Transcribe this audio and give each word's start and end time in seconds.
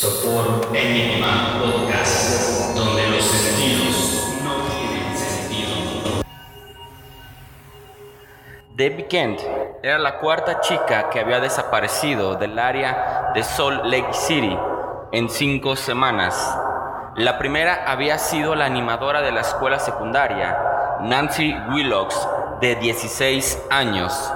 Sopor 0.00 0.74
Enigma 0.74 1.60
Podcast, 1.60 2.74
donde 2.74 3.06
los 3.10 3.22
sentidos 3.22 4.32
no 4.42 4.54
tienen 4.70 5.14
sentido. 5.14 6.22
Debbie 8.74 9.08
Kent 9.08 9.40
era 9.82 9.98
la 9.98 10.16
cuarta 10.16 10.62
chica 10.62 11.10
que 11.10 11.20
había 11.20 11.38
desaparecido 11.40 12.36
del 12.36 12.58
área 12.58 13.32
de 13.34 13.42
Salt 13.42 13.84
Lake 13.84 14.14
City 14.14 14.58
en 15.12 15.28
cinco 15.28 15.76
semanas. 15.76 16.58
La 17.16 17.36
primera 17.36 17.84
había 17.86 18.16
sido 18.16 18.54
la 18.54 18.64
animadora 18.64 19.20
de 19.20 19.32
la 19.32 19.42
escuela 19.42 19.78
secundaria, 19.78 20.56
Nancy 21.02 21.54
Willocks, 21.74 22.26
de 22.62 22.74
16 22.76 23.66
años. 23.68 24.32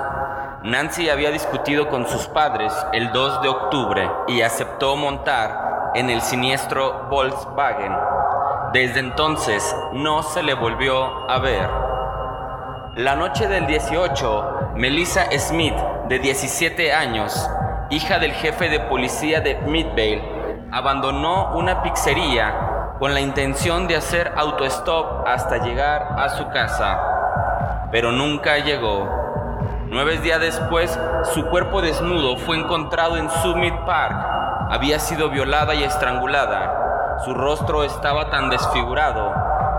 Nancy 0.64 1.10
había 1.10 1.30
discutido 1.30 1.88
con 1.88 2.08
sus 2.08 2.26
padres 2.28 2.72
el 2.94 3.12
2 3.12 3.42
de 3.42 3.48
octubre 3.50 4.10
y 4.28 4.40
aceptó 4.40 4.96
montar 4.96 5.63
en 5.94 6.10
el 6.10 6.20
siniestro 6.20 7.06
Volkswagen. 7.10 7.92
Desde 8.72 9.00
entonces 9.00 9.74
no 9.92 10.22
se 10.22 10.42
le 10.42 10.54
volvió 10.54 11.30
a 11.30 11.38
ver. 11.38 11.68
La 12.96 13.16
noche 13.16 13.48
del 13.48 13.66
18, 13.66 14.72
Melissa 14.76 15.26
Smith, 15.38 15.74
de 16.08 16.18
17 16.18 16.92
años, 16.92 17.48
hija 17.90 18.18
del 18.18 18.32
jefe 18.32 18.68
de 18.68 18.80
policía 18.80 19.40
de 19.40 19.56
Midvale, 19.56 20.66
abandonó 20.72 21.56
una 21.56 21.82
pizzería 21.82 22.96
con 22.98 23.14
la 23.14 23.20
intención 23.20 23.86
de 23.86 23.96
hacer 23.96 24.32
autostop 24.36 25.26
hasta 25.26 25.58
llegar 25.58 26.14
a 26.16 26.28
su 26.30 26.48
casa, 26.48 27.88
pero 27.90 28.12
nunca 28.12 28.58
llegó. 28.58 29.08
Nueve 29.88 30.18
días 30.18 30.40
después, 30.40 30.98
su 31.32 31.46
cuerpo 31.46 31.82
desnudo 31.82 32.36
fue 32.38 32.56
encontrado 32.56 33.16
en 33.16 33.30
Summit 33.30 33.74
Park. 33.86 34.16
Había 34.70 34.98
sido 34.98 35.30
violada 35.30 35.74
y 35.74 35.84
estrangulada. 35.84 37.18
Su 37.24 37.34
rostro 37.34 37.84
estaba 37.84 38.30
tan 38.30 38.50
desfigurado 38.50 39.32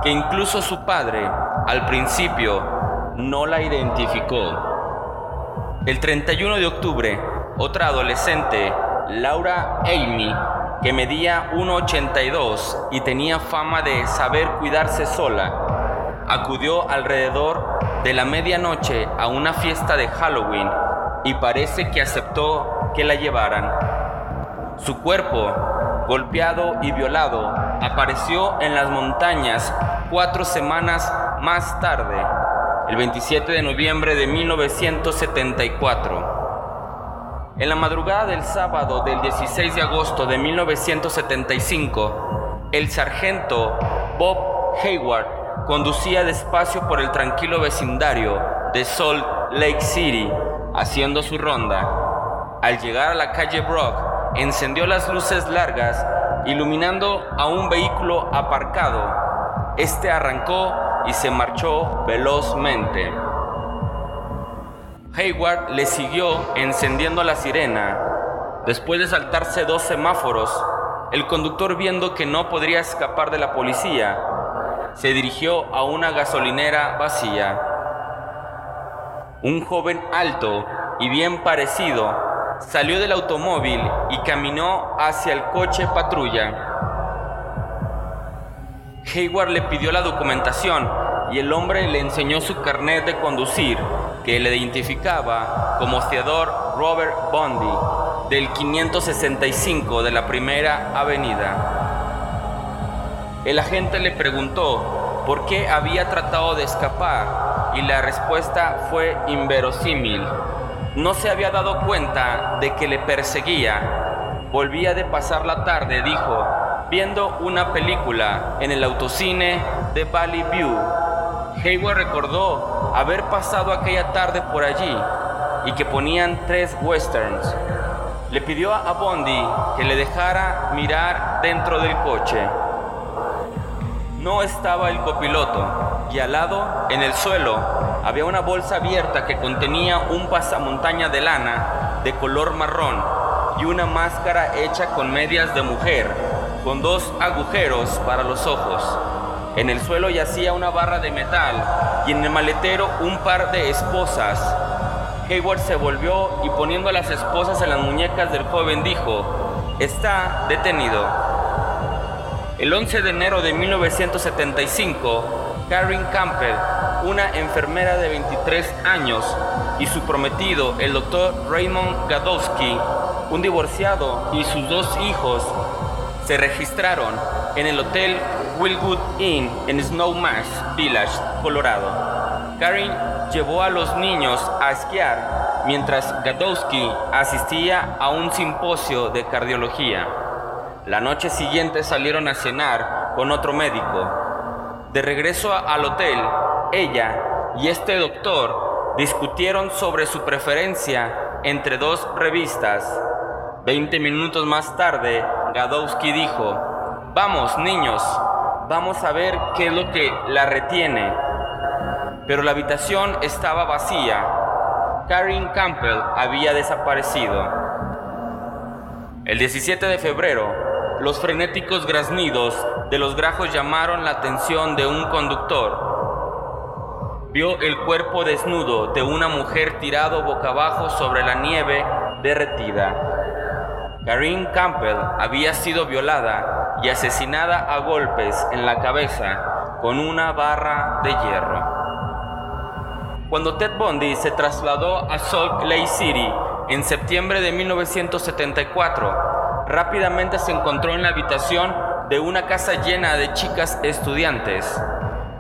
que 0.03 0.09
incluso 0.09 0.61
su 0.61 0.86
padre, 0.86 1.30
al 1.67 1.86
principio, 1.86 3.14
no 3.16 3.45
la 3.45 3.61
identificó. 3.61 5.81
El 5.86 6.00
31 6.00 6.58
de 6.58 6.67
octubre, 6.67 7.19
otra 7.58 7.88
adolescente, 7.88 8.73
Laura 9.09 9.80
Amy, 9.81 10.33
que 10.81 10.94
medía 10.94 11.52
1,82 11.53 12.89
y 12.92 13.02
tenía 13.02 13.39
fama 13.39 13.81
de 13.81 14.05
saber 14.08 14.47
cuidarse 14.59 15.05
sola, 15.05 16.23
acudió 16.27 16.89
alrededor 16.89 17.80
de 18.03 18.14
la 18.14 18.25
medianoche 18.25 19.08
a 19.17 19.27
una 19.27 19.53
fiesta 19.53 19.95
de 19.95 20.08
Halloween 20.08 20.70
y 21.23 21.33
parece 21.36 21.92
que 21.92 22.02
aceptó 22.02 22.92
que 22.94 23.03
la 23.03 23.16
llevaran. 23.16 23.72
Su 24.78 25.02
cuerpo, 25.02 25.54
golpeado 26.08 26.73
y 26.81 26.92
violado, 26.92 27.54
apareció 27.81 28.59
en 28.62 28.76
las 28.76 28.90
montañas 28.90 29.73
cuatro 30.12 30.44
semanas 30.44 31.09
más 31.42 31.80
tarde, 31.80 32.17
el 32.90 32.98
27 32.98 33.52
de 33.52 33.62
noviembre 33.62 34.16
de 34.16 34.26
1974. 34.28 36.34
En 37.58 37.70
la 37.70 37.76
madrugada 37.76 38.26
del 38.26 38.44
sábado 38.44 39.04
del 39.04 39.22
16 39.22 39.76
de 39.76 39.82
agosto 39.82 40.26
de 40.26 40.38
1975, 40.38 42.70
el 42.73 42.92
sargento 42.92 43.80
Bob 44.20 44.38
Hayward 44.83 45.66
conducía 45.67 46.26
despacio 46.26 46.86
por 46.88 46.99
el 46.99 47.11
tranquilo 47.11 47.61
vecindario 47.61 48.42
de 48.73 48.83
Salt 48.83 49.26
Lake 49.52 49.80
City, 49.80 50.30
haciendo 50.76 51.23
su 51.23 51.38
ronda. 51.38 52.60
Al 52.61 52.78
llegar 52.80 53.11
a 53.11 53.16
la 53.16 53.32
calle 53.32 53.61
Brock, 53.61 53.95
encendió 54.38 54.86
las 54.86 55.08
luces 55.10 55.48
largas, 55.48 56.06
iluminando 56.46 57.23
a 57.38 57.48
un 57.48 57.70
vehículo 57.70 58.30
aparcado. 58.34 59.73
Este 59.78 60.12
arrancó 60.12 60.73
y 61.06 61.14
se 61.14 61.32
marchó 61.32 62.06
velozmente. 62.06 63.12
Hayward 65.16 65.72
le 65.72 65.86
siguió 65.86 66.56
encendiendo 66.56 67.23
la 67.23 67.36
sirena. 67.36 67.98
Después 68.66 69.00
de 69.00 69.08
saltarse 69.08 69.66
dos 69.66 69.82
semáforos, 69.82 70.52
el 71.12 71.28
conductor 71.28 71.78
viendo 71.78 72.16
que 72.16 72.26
no 72.26 72.50
podría 72.50 72.80
escapar 72.80 73.32
de 73.32 73.38
la 73.38 73.54
policía, 73.54 74.17
se 74.94 75.10
dirigió 75.10 75.73
a 75.73 75.84
una 75.84 76.12
gasolinera 76.12 76.98
vacía. 76.98 77.62
Un 79.42 79.64
joven 79.64 80.02
alto 80.12 80.66
y 81.00 81.10
bien 81.10 81.44
parecido 81.44 82.24
salió 82.60 82.99
del 82.99 83.11
automóvil 83.11 83.82
y 84.10 84.17
caminó 84.20 84.95
hacia 84.99 85.33
el 85.33 85.43
coche 85.45 85.88
patrulla. 85.93 86.76
Hayward 89.14 89.49
le 89.49 89.61
pidió 89.64 89.92
la 89.92 90.02
documentación 90.02 90.89
y 91.32 91.39
el 91.39 91.52
hombre 91.54 91.88
le 91.88 91.99
enseñó 91.99 92.42
su 92.42 92.61
carnet 92.61 93.05
de 93.05 93.20
conducir 93.20 93.77
que 94.23 94.39
le 94.39 94.55
identificaba 94.55 95.77
como 95.80 95.99
Theodore 96.08 96.52
Robert 96.77 97.32
Bondi 97.32 97.73
del 98.30 98.49
565 98.49 100.04
de 100.04 100.11
la 100.11 100.26
Primera 100.27 100.92
Avenida. 100.95 101.76
El 103.45 103.60
agente 103.60 103.99
le 103.99 104.11
preguntó 104.11 105.23
por 105.26 105.45
qué 105.45 105.70
había 105.70 106.10
tratado 106.10 106.55
de 106.55 106.64
escapar 106.64 107.73
y 107.76 107.82
la 107.83 108.02
respuesta 108.02 108.87
fue 108.89 109.16
inverosímil. 109.27 110.26
No 110.95 111.14
se 111.14 111.30
había 111.30 111.52
dado 111.52 111.82
cuenta 111.82 112.58
de 112.61 112.73
que 112.76 112.88
le 112.88 113.00
perseguía. 113.00 114.48
Volvía 114.52 114.94
de 114.94 115.04
pasar 115.04 115.45
la 115.45 115.66
tarde, 115.66 116.02
dijo, 116.02 116.48
viendo 116.89 117.38
una 117.42 117.73
película 117.73 118.56
en 118.61 118.72
el 118.72 118.83
autocine 118.83 119.61
de 119.94 120.05
Valley 120.05 120.44
View. 120.52 120.73
Hayward 121.64 121.98
recordó 121.98 122.94
haber 122.95 123.23
pasado 123.23 123.73
aquella 123.73 124.14
tarde 124.14 124.42
por 124.54 124.64
allí 124.64 124.98
y 125.66 125.73
que 125.73 125.84
ponían 125.84 126.39
tres 126.48 126.78
westerns. 126.82 127.54
Le 128.31 128.39
pidió 128.42 128.74
a 128.74 128.94
Bondi 128.94 129.45
que 129.75 129.84
le 129.84 129.95
dejara 129.95 130.72
mirar 130.74 131.39
dentro 131.42 131.80
del 131.80 131.95
coche 131.98 132.39
no 134.25 134.42
estaba 134.42 134.89
el 134.89 135.00
copiloto 135.01 136.07
y 136.12 136.18
al 136.18 136.31
lado, 136.31 136.88
en 136.89 137.04
el 137.04 137.13
suelo, 137.13 137.60
había 138.06 138.24
una 138.24 138.42
bolsa 138.42 138.75
abierta 138.75 139.25
que 139.25 139.38
contenía 139.38 139.98
un 139.98 140.27
pasamontaña 140.27 141.10
de 141.10 141.21
lana 141.21 142.01
de 142.04 142.13
color 142.13 142.54
marrón 142.54 143.04
y 143.57 143.66
una 143.66 143.88
máscara 143.88 144.60
hecha 144.60 144.92
con 144.92 145.12
medias 145.12 145.56
de 145.56 145.63
mujer, 145.63 146.12
con 146.63 146.83
dos 146.83 147.12
agujeros 147.19 147.89
para 148.06 148.21
los 148.21 148.45
ojos. 148.45 148.83
En 149.56 149.71
el 149.71 149.81
suelo 149.81 150.12
yacía 150.12 150.54
una 150.54 150.69
barra 150.69 151.00
de 151.00 151.10
metal 151.10 152.04
y 152.06 152.12
en 152.12 152.24
el 152.24 152.30
maletero 152.30 152.88
un 153.01 153.18
par 153.19 153.51
de 153.51 153.71
esposas. 153.71 154.39
Hayward 155.27 155.62
se 155.62 155.75
volvió 155.75 156.30
y 156.44 156.50
poniendo 156.51 156.92
las 156.92 157.10
esposas 157.10 157.60
en 157.63 157.72
las 157.72 157.80
muñecas 157.80 158.31
del 158.31 158.44
joven 158.44 158.83
dijo, 158.83 159.25
está 159.80 160.45
detenido. 160.48 161.04
El 162.60 162.72
11 162.72 163.01
de 163.01 163.10
enero 163.10 163.42
de 163.42 163.54
1975, 163.54 165.66
Karen 165.69 166.06
Campbell, 166.12 166.56
una 167.06 167.30
enfermera 167.38 167.98
de 167.98 168.10
23 168.10 168.74
años, 168.84 169.24
y 169.80 169.86
su 169.86 170.02
prometido, 170.02 170.75
el 170.80 170.94
doctor 170.94 171.48
Raymond 171.50 172.10
Gadowski, 172.10 172.78
un 173.30 173.42
divorciado, 173.42 174.31
y 174.34 174.44
sus 174.44 174.68
dos 174.68 174.90
hijos, 175.02 175.44
se 176.25 176.38
registraron 176.38 177.13
en 177.56 177.68
el 177.68 177.80
hotel 177.80 178.18
Willwood 178.60 179.00
Inn 179.19 179.52
en 179.68 179.84
Snowmass 179.84 180.75
Village, 180.75 181.13
Colorado. 181.44 182.57
Karen 182.60 182.92
llevó 183.31 183.62
a 183.62 183.69
los 183.69 183.96
niños 183.98 184.42
a 184.60 184.72
esquiar 184.72 185.63
mientras 185.68 186.24
Gadowski 186.24 186.92
asistía 187.12 187.98
a 188.00 188.10
un 188.10 188.31
simposio 188.31 189.10
de 189.10 189.25
cardiología. 189.25 190.07
La 190.88 191.02
noche 191.02 191.30
siguiente 191.30 191.84
salieron 191.84 192.28
a 192.28 192.34
cenar 192.34 193.13
con 193.16 193.31
otro 193.31 193.54
médico. 193.54 194.10
De 194.94 195.02
regreso 195.02 195.54
al 195.54 195.84
hotel, 195.84 196.19
ella 196.72 197.54
y 197.58 197.68
este 197.68 197.98
doctor 197.98 198.96
discutieron 198.98 199.72
sobre 199.72 200.06
su 200.06 200.22
preferencia 200.22 201.40
entre 201.44 201.78
dos 201.78 202.08
revistas. 202.16 203.02
Veinte 203.66 204.00
minutos 204.00 204.46
más 204.46 204.76
tarde, 204.78 205.26
Gadowski 205.54 206.12
dijo, 206.12 207.12
vamos 207.14 207.58
niños, 207.58 208.04
vamos 208.70 209.04
a 209.04 209.12
ver 209.12 209.38
qué 209.56 209.68
es 209.68 209.74
lo 209.74 209.92
que 209.92 210.12
la 210.28 210.46
retiene. 210.46 211.14
Pero 212.28 212.42
la 212.44 212.52
habitación 212.52 213.18
estaba 213.22 213.66
vacía. 213.66 214.26
Karen 215.08 215.50
Campbell 215.50 216.00
había 216.16 216.54
desaparecido. 216.54 217.66
El 219.26 219.40
17 219.40 219.86
de 219.86 219.98
febrero, 219.98 220.54
los 221.00 221.20
frenéticos 221.20 221.86
graznidos 221.86 222.56
de 222.90 223.00
los 223.00 223.16
grajos 223.16 223.52
llamaron 223.54 224.04
la 224.04 224.12
atención 224.12 224.76
de 224.76 224.86
un 224.88 225.10
conductor. 225.10 225.94
Vio 227.36 227.60
el 227.60 227.78
cuerpo 227.80 228.24
desnudo 228.24 228.94
de 228.94 229.04
una 229.04 229.28
mujer 229.28 229.80
tirado 229.82 230.24
boca 230.24 230.52
abajo 230.52 230.90
sobre 230.90 231.22
la 231.22 231.36
nieve 231.36 231.84
derretida. 232.22 232.96
Karine 234.06 234.50
Campbell 234.54 234.96
había 235.20 235.54
sido 235.54 235.86
violada 235.86 236.78
y 236.82 236.88
asesinada 236.88 237.58
a 237.58 237.80
golpes 237.80 238.48
en 238.54 238.66
la 238.66 238.82
cabeza 238.82 239.78
con 239.82 240.00
una 240.00 240.32
barra 240.32 241.02
de 241.04 241.10
hierro. 241.10 241.62
Cuando 243.30 243.56
Ted 243.56 243.72
Bundy 243.78 244.16
se 244.16 244.31
trasladó 244.31 245.12
a 245.12 245.20
Salt 245.20 245.64
Lake 245.64 245.88
City 245.88 246.34
en 246.70 246.86
septiembre 246.86 247.42
de 247.42 247.52
1974, 247.52 249.66
rápidamente 249.68 250.40
se 250.40 250.54
encontró 250.54 250.94
en 250.94 251.02
la 251.02 251.10
habitación 251.10 251.76
de 252.08 252.18
una 252.18 252.46
casa 252.46 252.81
llena 252.81 253.16
de 253.16 253.34
chicas 253.34 253.78
estudiantes. 253.84 254.81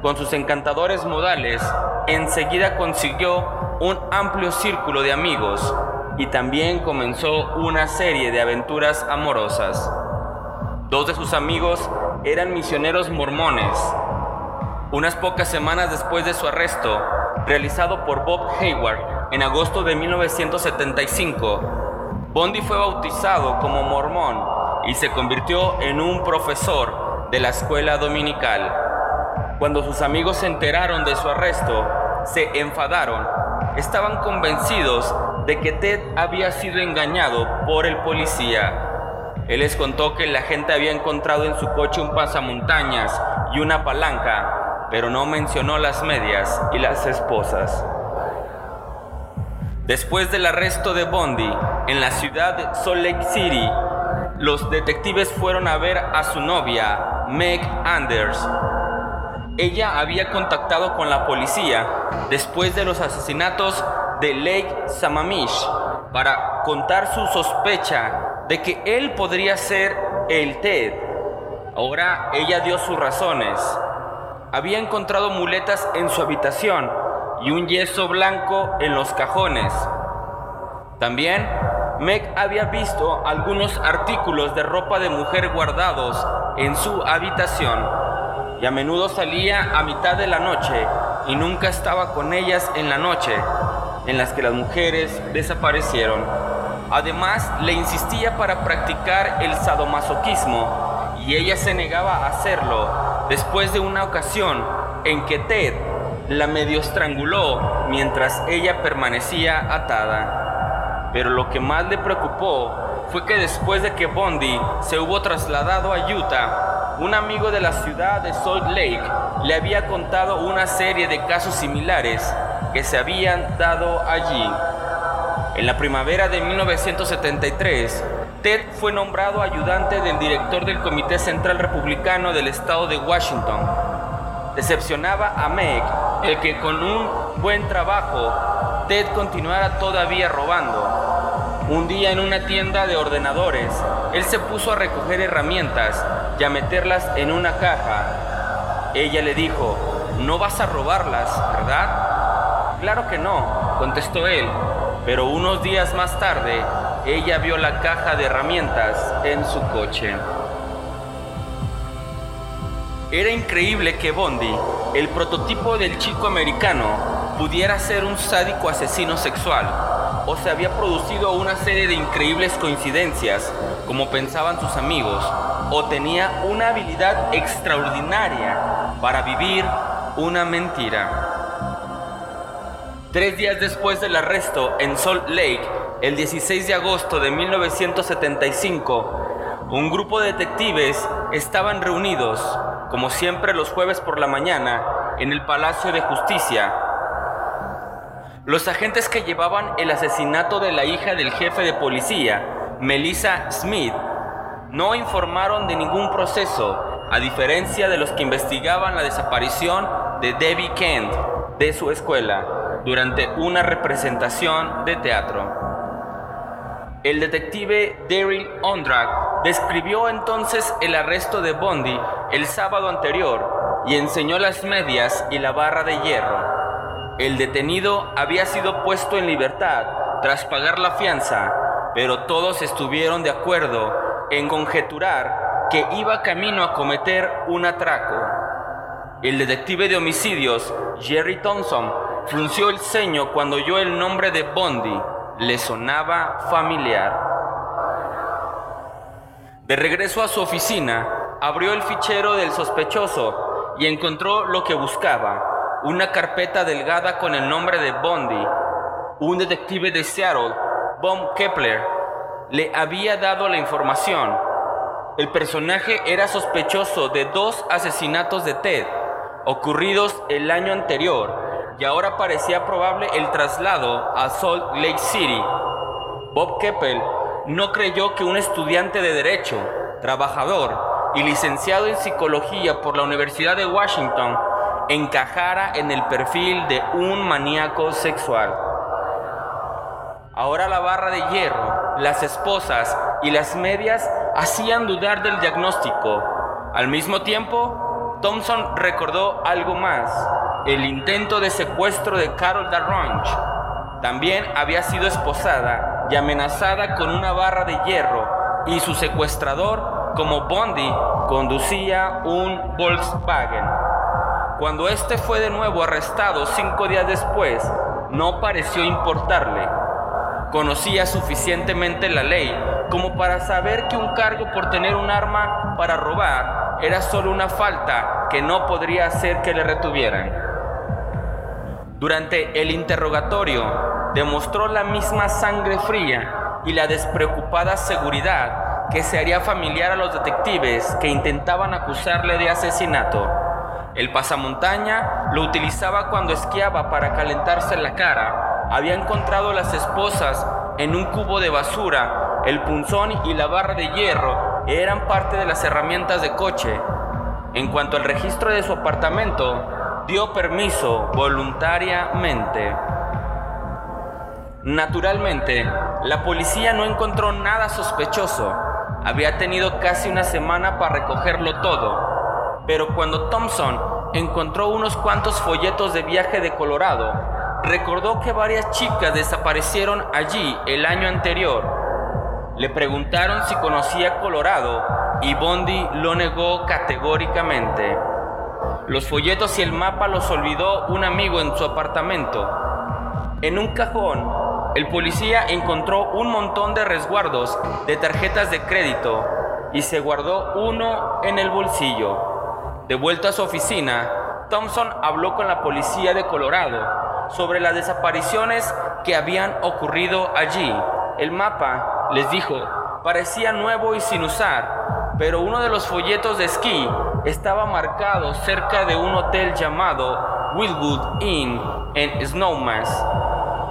Con 0.01 0.17
sus 0.17 0.33
encantadores 0.33 1.03
modales, 1.03 1.63
enseguida 2.07 2.77
consiguió 2.77 3.77
un 3.79 3.97
amplio 4.11 4.51
círculo 4.51 5.01
de 5.01 5.11
amigos 5.11 5.73
y 6.17 6.27
también 6.27 6.79
comenzó 6.79 7.55
una 7.55 7.87
serie 7.87 8.31
de 8.31 8.41
aventuras 8.41 9.05
amorosas. 9.09 9.91
Dos 10.89 11.07
de 11.07 11.15
sus 11.15 11.33
amigos 11.33 11.89
eran 12.23 12.53
misioneros 12.53 13.09
mormones. 13.09 13.77
Unas 14.91 15.15
pocas 15.15 15.49
semanas 15.49 15.91
después 15.91 16.23
de 16.25 16.33
su 16.33 16.47
arresto, 16.47 17.01
realizado 17.47 18.05
por 18.05 18.23
Bob 18.23 18.47
Hayward 18.59 19.29
en 19.31 19.43
agosto 19.43 19.83
de 19.83 19.95
1975, 19.95 21.59
Bondi 22.33 22.61
fue 22.61 22.77
bautizado 22.77 23.59
como 23.59 23.83
mormón 23.83 24.45
y 24.87 24.93
se 24.93 25.09
convirtió 25.09 25.81
en 25.81 25.99
un 25.99 26.23
profesor 26.23 27.29
de 27.31 27.39
la 27.39 27.49
escuela 27.49 27.97
dominical. 27.97 28.84
Cuando 29.59 29.83
sus 29.83 30.01
amigos 30.01 30.37
se 30.37 30.47
enteraron 30.47 31.05
de 31.05 31.15
su 31.15 31.27
arresto, 31.29 31.87
se 32.25 32.59
enfadaron. 32.59 33.27
Estaban 33.77 34.17
convencidos 34.17 35.13
de 35.45 35.59
que 35.59 35.71
Ted 35.71 35.99
había 36.15 36.51
sido 36.51 36.79
engañado 36.79 37.47
por 37.65 37.85
el 37.85 37.97
policía. 37.97 39.33
Él 39.47 39.59
les 39.59 39.75
contó 39.75 40.15
que 40.15 40.27
la 40.27 40.41
gente 40.41 40.73
había 40.73 40.91
encontrado 40.91 41.45
en 41.45 41.55
su 41.59 41.71
coche 41.73 42.01
un 42.01 42.15
pasamontañas 42.15 43.21
y 43.53 43.59
una 43.59 43.83
palanca 43.83 44.55
pero 44.89 45.09
no 45.09 45.25
mencionó 45.25 45.77
las 45.77 46.03
medias 46.03 46.61
y 46.73 46.79
las 46.79 47.05
esposas. 47.05 47.83
Después 49.85 50.31
del 50.31 50.45
arresto 50.45 50.93
de 50.93 51.03
Bondi 51.03 51.51
en 51.87 52.01
la 52.01 52.11
ciudad 52.11 52.57
de 52.57 52.75
Salt 52.75 53.03
Lake 53.03 53.23
City, 53.25 53.69
los 54.37 54.69
detectives 54.69 55.31
fueron 55.31 55.67
a 55.67 55.77
ver 55.77 55.97
a 55.97 56.23
su 56.23 56.39
novia, 56.39 57.25
Meg 57.29 57.61
Anders. 57.83 58.37
Ella 59.57 59.99
había 59.99 60.31
contactado 60.31 60.95
con 60.95 61.09
la 61.09 61.25
policía 61.25 61.87
después 62.29 62.75
de 62.75 62.85
los 62.85 62.99
asesinatos 63.01 63.83
de 64.21 64.33
Lake 64.33 64.87
Samamish 64.87 65.67
para 66.11 66.63
contar 66.63 67.13
su 67.13 67.25
sospecha 67.27 68.45
de 68.47 68.61
que 68.61 68.81
él 68.85 69.13
podría 69.13 69.57
ser 69.57 69.97
el 70.29 70.59
Ted. 70.61 70.93
Ahora 71.75 72.31
ella 72.33 72.61
dio 72.61 72.77
sus 72.77 72.97
razones 72.97 73.59
había 74.55 74.79
encontrado 74.79 75.31
muletas 75.31 75.85
en 75.95 76.07
su 76.07 76.21
habitación 76.21 76.89
y 77.41 77.51
un 77.51 77.67
yeso 77.67 78.07
blanco 78.07 78.77
en 78.79 78.95
los 78.95 79.13
cajones. 79.13 79.73
También 80.97 81.45
Meg 81.99 82.33
había 82.37 82.65
visto 82.65 83.27
algunos 83.27 83.77
artículos 83.77 84.55
de 84.55 84.63
ropa 84.63 84.99
de 84.99 85.09
mujer 85.09 85.49
guardados 85.49 86.25
en 86.55 86.73
su 86.77 87.03
habitación 87.03 88.04
y 88.61 88.65
a 88.65 88.71
menudo 88.71 89.09
salía 89.09 89.77
a 89.77 89.83
mitad 89.83 90.15
de 90.15 90.27
la 90.27 90.39
noche 90.39 90.87
y 91.27 91.35
nunca 91.35 91.69
estaba 91.69 92.13
con 92.13 92.33
ellas 92.33 92.69
en 92.75 92.89
la 92.89 92.97
noche 92.97 93.33
en 94.07 94.17
las 94.17 94.33
que 94.33 94.41
las 94.41 94.53
mujeres 94.53 95.21
desaparecieron. 95.33 96.23
Además, 96.91 97.49
le 97.61 97.73
insistía 97.73 98.37
para 98.37 98.63
practicar 98.63 99.39
el 99.41 99.55
sadomasoquismo 99.55 101.15
y 101.25 101.35
ella 101.35 101.57
se 101.57 101.73
negaba 101.73 102.17
a 102.17 102.27
hacerlo 102.27 103.25
después 103.29 103.73
de 103.73 103.79
una 103.79 104.03
ocasión 104.03 104.63
en 105.03 105.25
que 105.25 105.39
Ted 105.39 105.73
la 106.29 106.47
medio 106.47 106.79
estranguló 106.79 107.85
mientras 107.89 108.41
ella 108.47 108.81
permanecía 108.81 109.73
atada. 109.73 111.09
Pero 111.13 111.29
lo 111.29 111.49
que 111.49 111.59
más 111.59 111.85
le 111.85 111.97
preocupó 111.97 113.07
fue 113.11 113.25
que 113.25 113.37
después 113.37 113.81
de 113.81 113.93
que 113.93 114.07
Bondi 114.07 114.59
se 114.81 114.99
hubo 114.99 115.21
trasladado 115.21 115.93
a 115.93 116.07
Utah, 116.07 116.64
un 116.99 117.13
amigo 117.13 117.51
de 117.51 117.59
la 117.59 117.73
ciudad 117.73 118.21
de 118.21 118.33
Salt 118.33 118.67
Lake 118.69 119.01
le 119.43 119.53
había 119.53 119.87
contado 119.87 120.45
una 120.45 120.65
serie 120.65 121.07
de 121.07 121.25
casos 121.25 121.55
similares 121.55 122.21
que 122.73 122.83
se 122.83 122.97
habían 122.97 123.57
dado 123.57 124.01
allí. 124.07 124.49
En 125.55 125.65
la 125.65 125.77
primavera 125.77 126.27
de 126.27 126.41
1973, 126.41 128.03
Ted 128.41 128.61
fue 128.79 128.91
nombrado 128.91 129.41
ayudante 129.41 129.99
del 130.01 130.19
director 130.19 130.65
del 130.65 130.79
Comité 130.81 131.19
Central 131.19 131.59
Republicano 131.59 132.31
del 132.31 132.47
Estado 132.47 132.87
de 132.87 132.97
Washington. 132.97 133.59
Decepcionaba 134.55 135.33
a 135.35 135.49
Meg 135.49 135.83
el 136.23 136.39
que 136.39 136.59
con 136.59 136.81
un 136.81 137.09
buen 137.37 137.67
trabajo 137.67 138.85
Ted 138.87 139.07
continuara 139.13 139.79
todavía 139.79 140.29
robando. 140.29 141.65
Un 141.67 141.87
día 141.87 142.11
en 142.11 142.19
una 142.19 142.45
tienda 142.45 142.85
de 142.85 142.95
ordenadores, 142.95 143.71
él 144.13 144.23
se 144.23 144.39
puso 144.39 144.71
a 144.71 144.75
recoger 144.75 145.19
herramientas 145.19 146.05
y 146.39 146.43
a 146.43 146.49
meterlas 146.49 147.05
en 147.15 147.31
una 147.31 147.57
caja. 147.57 148.91
Ella 148.93 149.21
le 149.21 149.35
dijo, 149.35 149.77
no 150.19 150.37
vas 150.37 150.59
a 150.59 150.65
robarlas, 150.65 151.29
¿verdad? 151.53 152.77
Claro 152.81 153.07
que 153.07 153.17
no, 153.17 153.75
contestó 153.79 154.27
él, 154.27 154.47
pero 155.05 155.25
unos 155.25 155.61
días 155.63 155.93
más 155.93 156.17
tarde 156.19 156.63
ella 157.05 157.37
vio 157.37 157.57
la 157.57 157.81
caja 157.81 158.15
de 158.15 158.25
herramientas 158.25 158.97
en 159.23 159.45
su 159.45 159.61
coche. 159.69 160.15
Era 163.11 163.29
increíble 163.29 163.97
que 163.97 164.11
Bondi, 164.11 164.53
el 164.95 165.07
prototipo 165.09 165.77
del 165.77 165.97
chico 165.99 166.25
americano, 166.25 166.87
pudiera 167.37 167.77
ser 167.79 168.03
un 168.03 168.17
sádico 168.17 168.69
asesino 168.69 169.17
sexual, 169.17 169.69
o 170.25 170.35
se 170.37 170.49
había 170.49 170.71
producido 170.71 171.33
una 171.33 171.55
serie 171.57 171.87
de 171.87 171.93
increíbles 171.93 172.53
coincidencias, 172.53 173.53
como 173.85 174.09
pensaban 174.09 174.59
sus 174.59 174.75
amigos, 174.75 175.23
o 175.71 175.85
tenía 175.85 176.43
una 176.47 176.69
habilidad 176.69 177.33
extraordinaria 177.33 178.57
para 179.01 179.23
vivir 179.23 179.65
una 180.17 180.45
mentira. 180.45 181.31
Tres 183.11 183.37
días 183.37 183.59
después 183.59 183.99
del 184.01 184.15
arresto 184.15 184.75
en 184.79 184.97
Salt 184.97 185.29
Lake, 185.29 185.67
el 186.01 186.15
16 186.15 186.67
de 186.67 186.73
agosto 186.73 187.19
de 187.19 187.31
1975, 187.31 189.67
un 189.71 189.89
grupo 189.89 190.19
de 190.19 190.33
detectives 190.33 191.09
estaban 191.31 191.81
reunidos, 191.81 192.41
como 192.91 193.09
siempre 193.09 193.53
los 193.53 193.71
jueves 193.71 194.01
por 194.01 194.19
la 194.19 194.27
mañana, 194.27 194.83
en 195.17 195.31
el 195.31 195.45
Palacio 195.45 195.91
de 195.91 196.01
Justicia. 196.01 196.73
Los 198.45 198.67
agentes 198.67 199.09
que 199.09 199.23
llevaban 199.23 199.73
el 199.77 199.89
asesinato 199.89 200.59
de 200.59 200.71
la 200.71 200.85
hija 200.85 201.15
del 201.15 201.31
jefe 201.31 201.63
de 201.63 201.73
policía, 201.73 202.77
Melissa 202.79 203.51
Smith, 203.51 203.93
no 204.75 204.93
informaron 204.93 205.67
de 205.67 205.75
ningún 205.77 206.11
proceso, 206.11 207.07
a 207.09 207.19
diferencia 207.19 207.87
de 207.87 207.97
los 207.97 208.11
que 208.11 208.23
investigaban 208.23 208.93
la 208.93 209.03
desaparición 209.03 209.87
de 210.19 210.33
Debbie 210.33 210.73
Kent 210.73 211.13
de 211.57 211.71
su 211.71 211.91
escuela 211.91 212.81
durante 212.83 213.29
una 213.37 213.63
representación 213.63 214.83
de 214.83 214.97
teatro. 214.97 216.99
El 217.03 217.21
detective 217.21 218.05
Daryl 218.09 218.49
Ondrack 218.63 219.43
describió 219.45 220.09
entonces 220.09 220.75
el 220.81 220.93
arresto 220.93 221.41
de 221.41 221.53
Bondi 221.53 221.97
el 222.33 222.45
sábado 222.45 222.89
anterior 222.89 223.83
y 223.85 223.95
enseñó 223.95 224.39
las 224.39 224.65
medias 224.65 225.25
y 225.31 225.39
la 225.39 225.53
barra 225.53 225.83
de 225.83 226.01
hierro. 226.01 227.15
El 227.17 227.37
detenido 227.37 228.11
había 228.17 228.45
sido 228.45 228.83
puesto 228.83 229.17
en 229.17 229.25
libertad 229.25 229.85
tras 230.21 230.43
pagar 230.43 230.79
la 230.79 230.91
fianza, 230.91 231.53
pero 231.93 232.23
todos 232.23 232.61
estuvieron 232.61 233.23
de 233.23 233.29
acuerdo 233.29 234.04
en 234.31 234.47
conjeturar 234.47 235.67
que 235.69 235.85
iba 235.93 236.21
camino 236.21 236.63
a 236.63 236.73
cometer 236.73 237.29
un 237.47 237.65
atraco. 237.65 238.15
El 239.21 239.37
detective 239.37 239.87
de 239.87 239.97
homicidios, 239.97 240.73
Jerry 240.99 241.41
Thompson, 241.41 241.91
frunció 242.27 242.69
el 242.69 242.79
ceño 242.79 243.31
cuando 243.31 243.57
oyó 243.57 243.79
el 243.79 243.97
nombre 243.97 244.31
de 244.31 244.43
Bondi 244.43 245.01
le 245.39 245.57
sonaba 245.57 246.47
familiar. 246.49 247.33
De 249.63 249.75
regreso 249.75 250.21
a 250.21 250.27
su 250.27 250.41
oficina, 250.41 251.07
abrió 251.41 251.73
el 251.73 251.81
fichero 251.81 252.33
del 252.33 252.51
sospechoso 252.51 253.75
y 253.77 253.87
encontró 253.87 254.45
lo 254.45 254.63
que 254.63 254.73
buscaba, 254.73 255.81
una 255.83 256.11
carpeta 256.11 256.63
delgada 256.63 257.17
con 257.17 257.35
el 257.35 257.49
nombre 257.49 257.79
de 257.79 257.91
Bondi. 257.91 258.47
Un 259.19 259.37
detective 259.37 259.91
de 259.91 260.03
Seattle, 260.03 260.53
Bob 261.01 261.33
Kepler, 261.35 261.81
le 262.51 262.71
había 262.75 263.17
dado 263.17 263.49
la 263.49 263.57
información. 263.57 264.37
El 265.17 265.29
personaje 265.29 266.01
era 266.05 266.27
sospechoso 266.27 267.09
de 267.09 267.25
dos 267.25 267.65
asesinatos 267.69 268.45
de 268.45 268.53
Ted, 268.55 268.85
ocurridos 269.45 270.21
el 270.29 270.51
año 270.51 270.73
anterior 270.73 271.75
y 271.79 271.85
ahora 271.85 272.17
parecía 272.17 272.65
probable 272.65 273.07
el 273.13 273.29
traslado 273.31 274.15
a 274.15 274.29
Salt 274.29 274.75
Lake 274.75 274.97
City. 274.97 275.41
Bob 276.33 276.59
Keppel 276.59 277.01
no 277.47 277.71
creyó 277.71 278.15
que 278.15 278.23
un 278.23 278.37
estudiante 278.37 279.01
de 279.01 279.13
derecho, 279.13 279.57
trabajador 280.01 281.13
y 281.15 281.23
licenciado 281.23 281.87
en 281.87 281.97
psicología 281.97 282.81
por 282.81 282.97
la 282.97 283.03
Universidad 283.03 283.55
de 283.55 283.65
Washington 283.65 284.37
encajara 284.89 285.71
en 285.75 285.91
el 285.91 286.03
perfil 286.05 286.67
de 286.67 286.81
un 286.93 287.27
maníaco 287.27 287.91
sexual. 287.91 288.53
Ahora 290.33 290.67
la 290.67 290.79
barra 290.79 291.11
de 291.11 291.21
hierro, 291.31 291.74
las 291.97 292.23
esposas 292.23 292.97
y 293.23 293.31
las 293.31 293.55
medias 293.55 294.09
hacían 294.35 294.87
dudar 294.87 295.23
del 295.23 295.39
diagnóstico. 295.39 296.23
Al 296.73 296.87
mismo 296.87 297.21
tiempo, 297.21 298.19
Thompson 298.21 298.75
recordó 298.75 299.45
algo 299.45 299.75
más, 299.75 300.11
el 300.65 300.85
intento 300.85 301.39
de 301.39 301.49
secuestro 301.49 302.17
de 302.17 302.33
Carol 302.35 302.69
Darrange. 302.69 303.31
También 304.01 304.45
había 304.55 304.83
sido 304.83 305.07
esposada 305.07 306.07
y 306.09 306.15
amenazada 306.15 306.95
con 306.95 307.09
una 307.09 307.31
barra 307.31 307.65
de 307.65 307.79
hierro 307.85 308.27
y 308.65 308.79
su 308.79 308.93
secuestrador, 308.93 310.13
como 310.15 310.41
Bondi, 310.41 310.91
conducía 311.27 312.21
un 312.25 312.75
Volkswagen. 312.77 313.65
Cuando 314.59 314.87
este 314.87 315.17
fue 315.17 315.39
de 315.39 315.49
nuevo 315.49 315.83
arrestado 315.83 316.45
cinco 316.45 316.87
días 316.87 317.07
después, 317.07 317.63
no 318.09 318.39
pareció 318.39 318.83
importarle. 318.83 319.67
Conocía 320.51 321.05
suficientemente 321.05 322.09
la 322.09 322.23
ley 322.23 322.55
como 322.89 323.17
para 323.17 323.41
saber 323.41 323.87
que 323.87 323.97
un 323.97 324.13
cargo 324.13 324.51
por 324.53 324.69
tener 324.69 324.95
un 324.95 325.09
arma 325.09 325.75
para 325.77 325.97
robar 325.97 326.77
era 326.81 327.01
solo 327.01 327.31
una 327.31 327.49
falta 327.49 328.27
que 328.29 328.41
no 328.41 328.65
podría 328.65 329.07
hacer 329.07 329.41
que 329.41 329.53
le 329.53 329.63
retuvieran. 329.63 330.31
Durante 331.97 332.61
el 332.61 332.71
interrogatorio 332.71 334.11
demostró 334.13 334.67
la 334.67 334.83
misma 334.83 335.29
sangre 335.29 335.79
fría 335.79 336.61
y 336.65 336.73
la 336.73 336.87
despreocupada 336.87 337.77
seguridad 337.77 338.87
que 338.91 339.03
se 339.03 339.19
haría 339.19 339.41
familiar 339.41 339.91
a 339.91 339.95
los 339.95 340.13
detectives 340.13 340.95
que 341.01 341.07
intentaban 341.07 341.73
acusarle 341.73 342.37
de 342.37 342.49
asesinato. 342.49 343.27
El 343.95 344.11
pasamontaña 344.11 345.29
lo 345.31 345.43
utilizaba 345.43 346.09
cuando 346.09 346.33
esquiaba 346.33 346.89
para 346.89 347.13
calentarse 347.13 347.77
la 347.77 347.95
cara. 347.95 348.44
Había 348.71 348.95
encontrado 348.95 349.53
las 349.53 349.73
esposas 349.73 350.45
en 350.77 350.95
un 350.95 351.05
cubo 351.05 351.39
de 351.39 351.49
basura. 351.49 352.41
El 352.45 352.61
punzón 352.61 353.13
y 353.25 353.33
la 353.33 353.47
barra 353.47 353.73
de 353.73 353.87
hierro 353.89 354.63
eran 354.67 355.07
parte 355.07 355.37
de 355.37 355.45
las 355.45 355.63
herramientas 355.63 356.21
de 356.21 356.35
coche. 356.35 356.79
En 357.53 357.69
cuanto 357.71 357.97
al 357.97 358.03
registro 358.03 358.51
de 358.51 358.63
su 358.63 358.73
apartamento, 358.73 360.03
dio 360.07 360.33
permiso 360.33 361.11
voluntariamente. 361.13 362.75
Naturalmente, 364.63 365.63
la 366.03 366.23
policía 366.23 366.73
no 366.73 366.85
encontró 366.85 367.31
nada 367.31 367.69
sospechoso. 367.69 368.53
Había 369.03 369.37
tenido 369.37 369.79
casi 369.79 370.09
una 370.09 370.23
semana 370.23 370.79
para 370.79 370.95
recogerlo 370.95 371.61
todo 371.61 372.15
pero 372.67 372.95
cuando 372.95 373.29
Thompson 373.29 373.79
encontró 374.13 374.69
unos 374.69 374.97
cuantos 374.97 375.39
folletos 375.41 375.93
de 375.93 376.01
viaje 376.03 376.39
de 376.41 376.55
Colorado, 376.55 377.13
recordó 377.65 378.19
que 378.21 378.31
varias 378.31 378.69
chicas 378.71 379.13
desaparecieron 379.13 380.03
allí 380.13 380.57
el 380.67 380.85
año 380.85 381.07
anterior. 381.07 382.53
Le 382.57 382.69
preguntaron 382.69 383.43
si 383.43 383.55
conocía 383.55 384.19
Colorado 384.21 384.83
y 385.21 385.33
Bondi 385.33 385.87
lo 385.95 386.15
negó 386.15 386.65
categóricamente. 386.65 387.97
Los 388.87 389.07
folletos 389.07 389.57
y 389.59 389.63
el 389.63 389.71
mapa 389.71 390.07
los 390.07 390.29
olvidó 390.29 390.87
un 390.87 391.03
amigo 391.03 391.41
en 391.41 391.55
su 391.57 391.65
apartamento. 391.65 392.47
En 393.41 393.59
un 393.59 393.73
cajón, 393.73 394.31
el 394.75 394.87
policía 394.87 395.45
encontró 395.47 396.11
un 396.11 396.31
montón 396.31 396.73
de 396.73 396.85
resguardos 396.85 397.57
de 397.87 397.97
tarjetas 397.97 398.51
de 398.51 398.61
crédito 398.61 399.25
y 399.73 399.81
se 399.81 399.99
guardó 399.99 400.53
uno 400.55 401.21
en 401.23 401.39
el 401.39 401.49
bolsillo. 401.49 402.85
De 402.87 402.95
vuelta 402.95 403.29
a 403.29 403.31
su 403.31 403.43
oficina, 403.43 404.09
Thompson 404.49 404.87
habló 405.01 405.35
con 405.35 405.47
la 405.47 405.61
policía 405.61 406.13
de 406.13 406.25
Colorado 406.27 407.14
sobre 407.29 407.59
las 407.59 407.75
desapariciones 407.75 408.73
que 409.03 409.15
habían 409.15 409.55
ocurrido 409.61 410.31
allí. 410.35 410.73
El 411.17 411.31
mapa, 411.31 412.09
les 412.11 412.29
dijo, 412.29 412.55
parecía 413.03 413.51
nuevo 413.51 413.95
y 413.95 414.01
sin 414.01 414.23
usar, 414.23 415.13
pero 415.17 415.41
uno 415.41 415.61
de 415.61 415.69
los 415.69 415.87
folletos 415.87 416.37
de 416.37 416.45
esquí 416.45 416.89
estaba 417.23 417.65
marcado 417.65 418.33
cerca 418.33 418.85
de 418.85 418.95
un 418.95 419.13
hotel 419.15 419.53
llamado 419.53 420.53
Wildwood 420.55 421.21
Inn 421.21 421.61
en 421.93 422.25
Snowmass. 422.25 423.03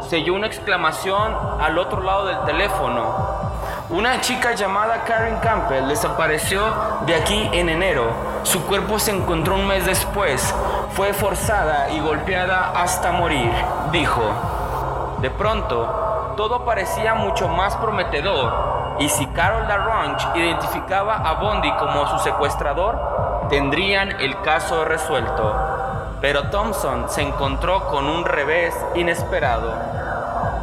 Se 0.00 0.16
oyó 0.16 0.34
una 0.34 0.46
exclamación 0.46 1.36
al 1.60 1.78
otro 1.78 2.02
lado 2.02 2.26
del 2.26 2.40
teléfono. 2.44 3.34
Una 3.90 4.20
chica 4.20 4.52
llamada 4.54 5.04
Karen 5.04 5.36
Campbell 5.40 5.88
desapareció 5.88 6.62
de 7.06 7.14
aquí 7.14 7.50
en 7.52 7.68
enero. 7.68 8.06
Su 8.42 8.64
cuerpo 8.66 8.98
se 8.98 9.10
encontró 9.10 9.54
un 9.54 9.66
mes 9.66 9.84
después. 9.86 10.54
Fue 10.94 11.12
forzada 11.12 11.90
y 11.90 11.98
golpeada 11.98 12.70
hasta 12.76 13.10
morir, 13.10 13.50
dijo. 13.90 14.22
De 15.18 15.28
pronto, 15.28 16.34
todo 16.36 16.64
parecía 16.64 17.14
mucho 17.14 17.48
más 17.48 17.74
prometedor 17.74 18.96
y 19.00 19.08
si 19.08 19.26
Carol 19.26 19.66
Darrange 19.66 20.24
identificaba 20.38 21.16
a 21.16 21.34
Bondi 21.34 21.68
como 21.72 22.06
su 22.06 22.20
secuestrador, 22.20 23.48
tendrían 23.50 24.20
el 24.20 24.40
caso 24.42 24.84
resuelto. 24.84 25.52
Pero 26.20 26.50
Thompson 26.50 27.06
se 27.08 27.22
encontró 27.22 27.88
con 27.88 28.06
un 28.06 28.24
revés 28.24 28.72
inesperado. 28.94 29.74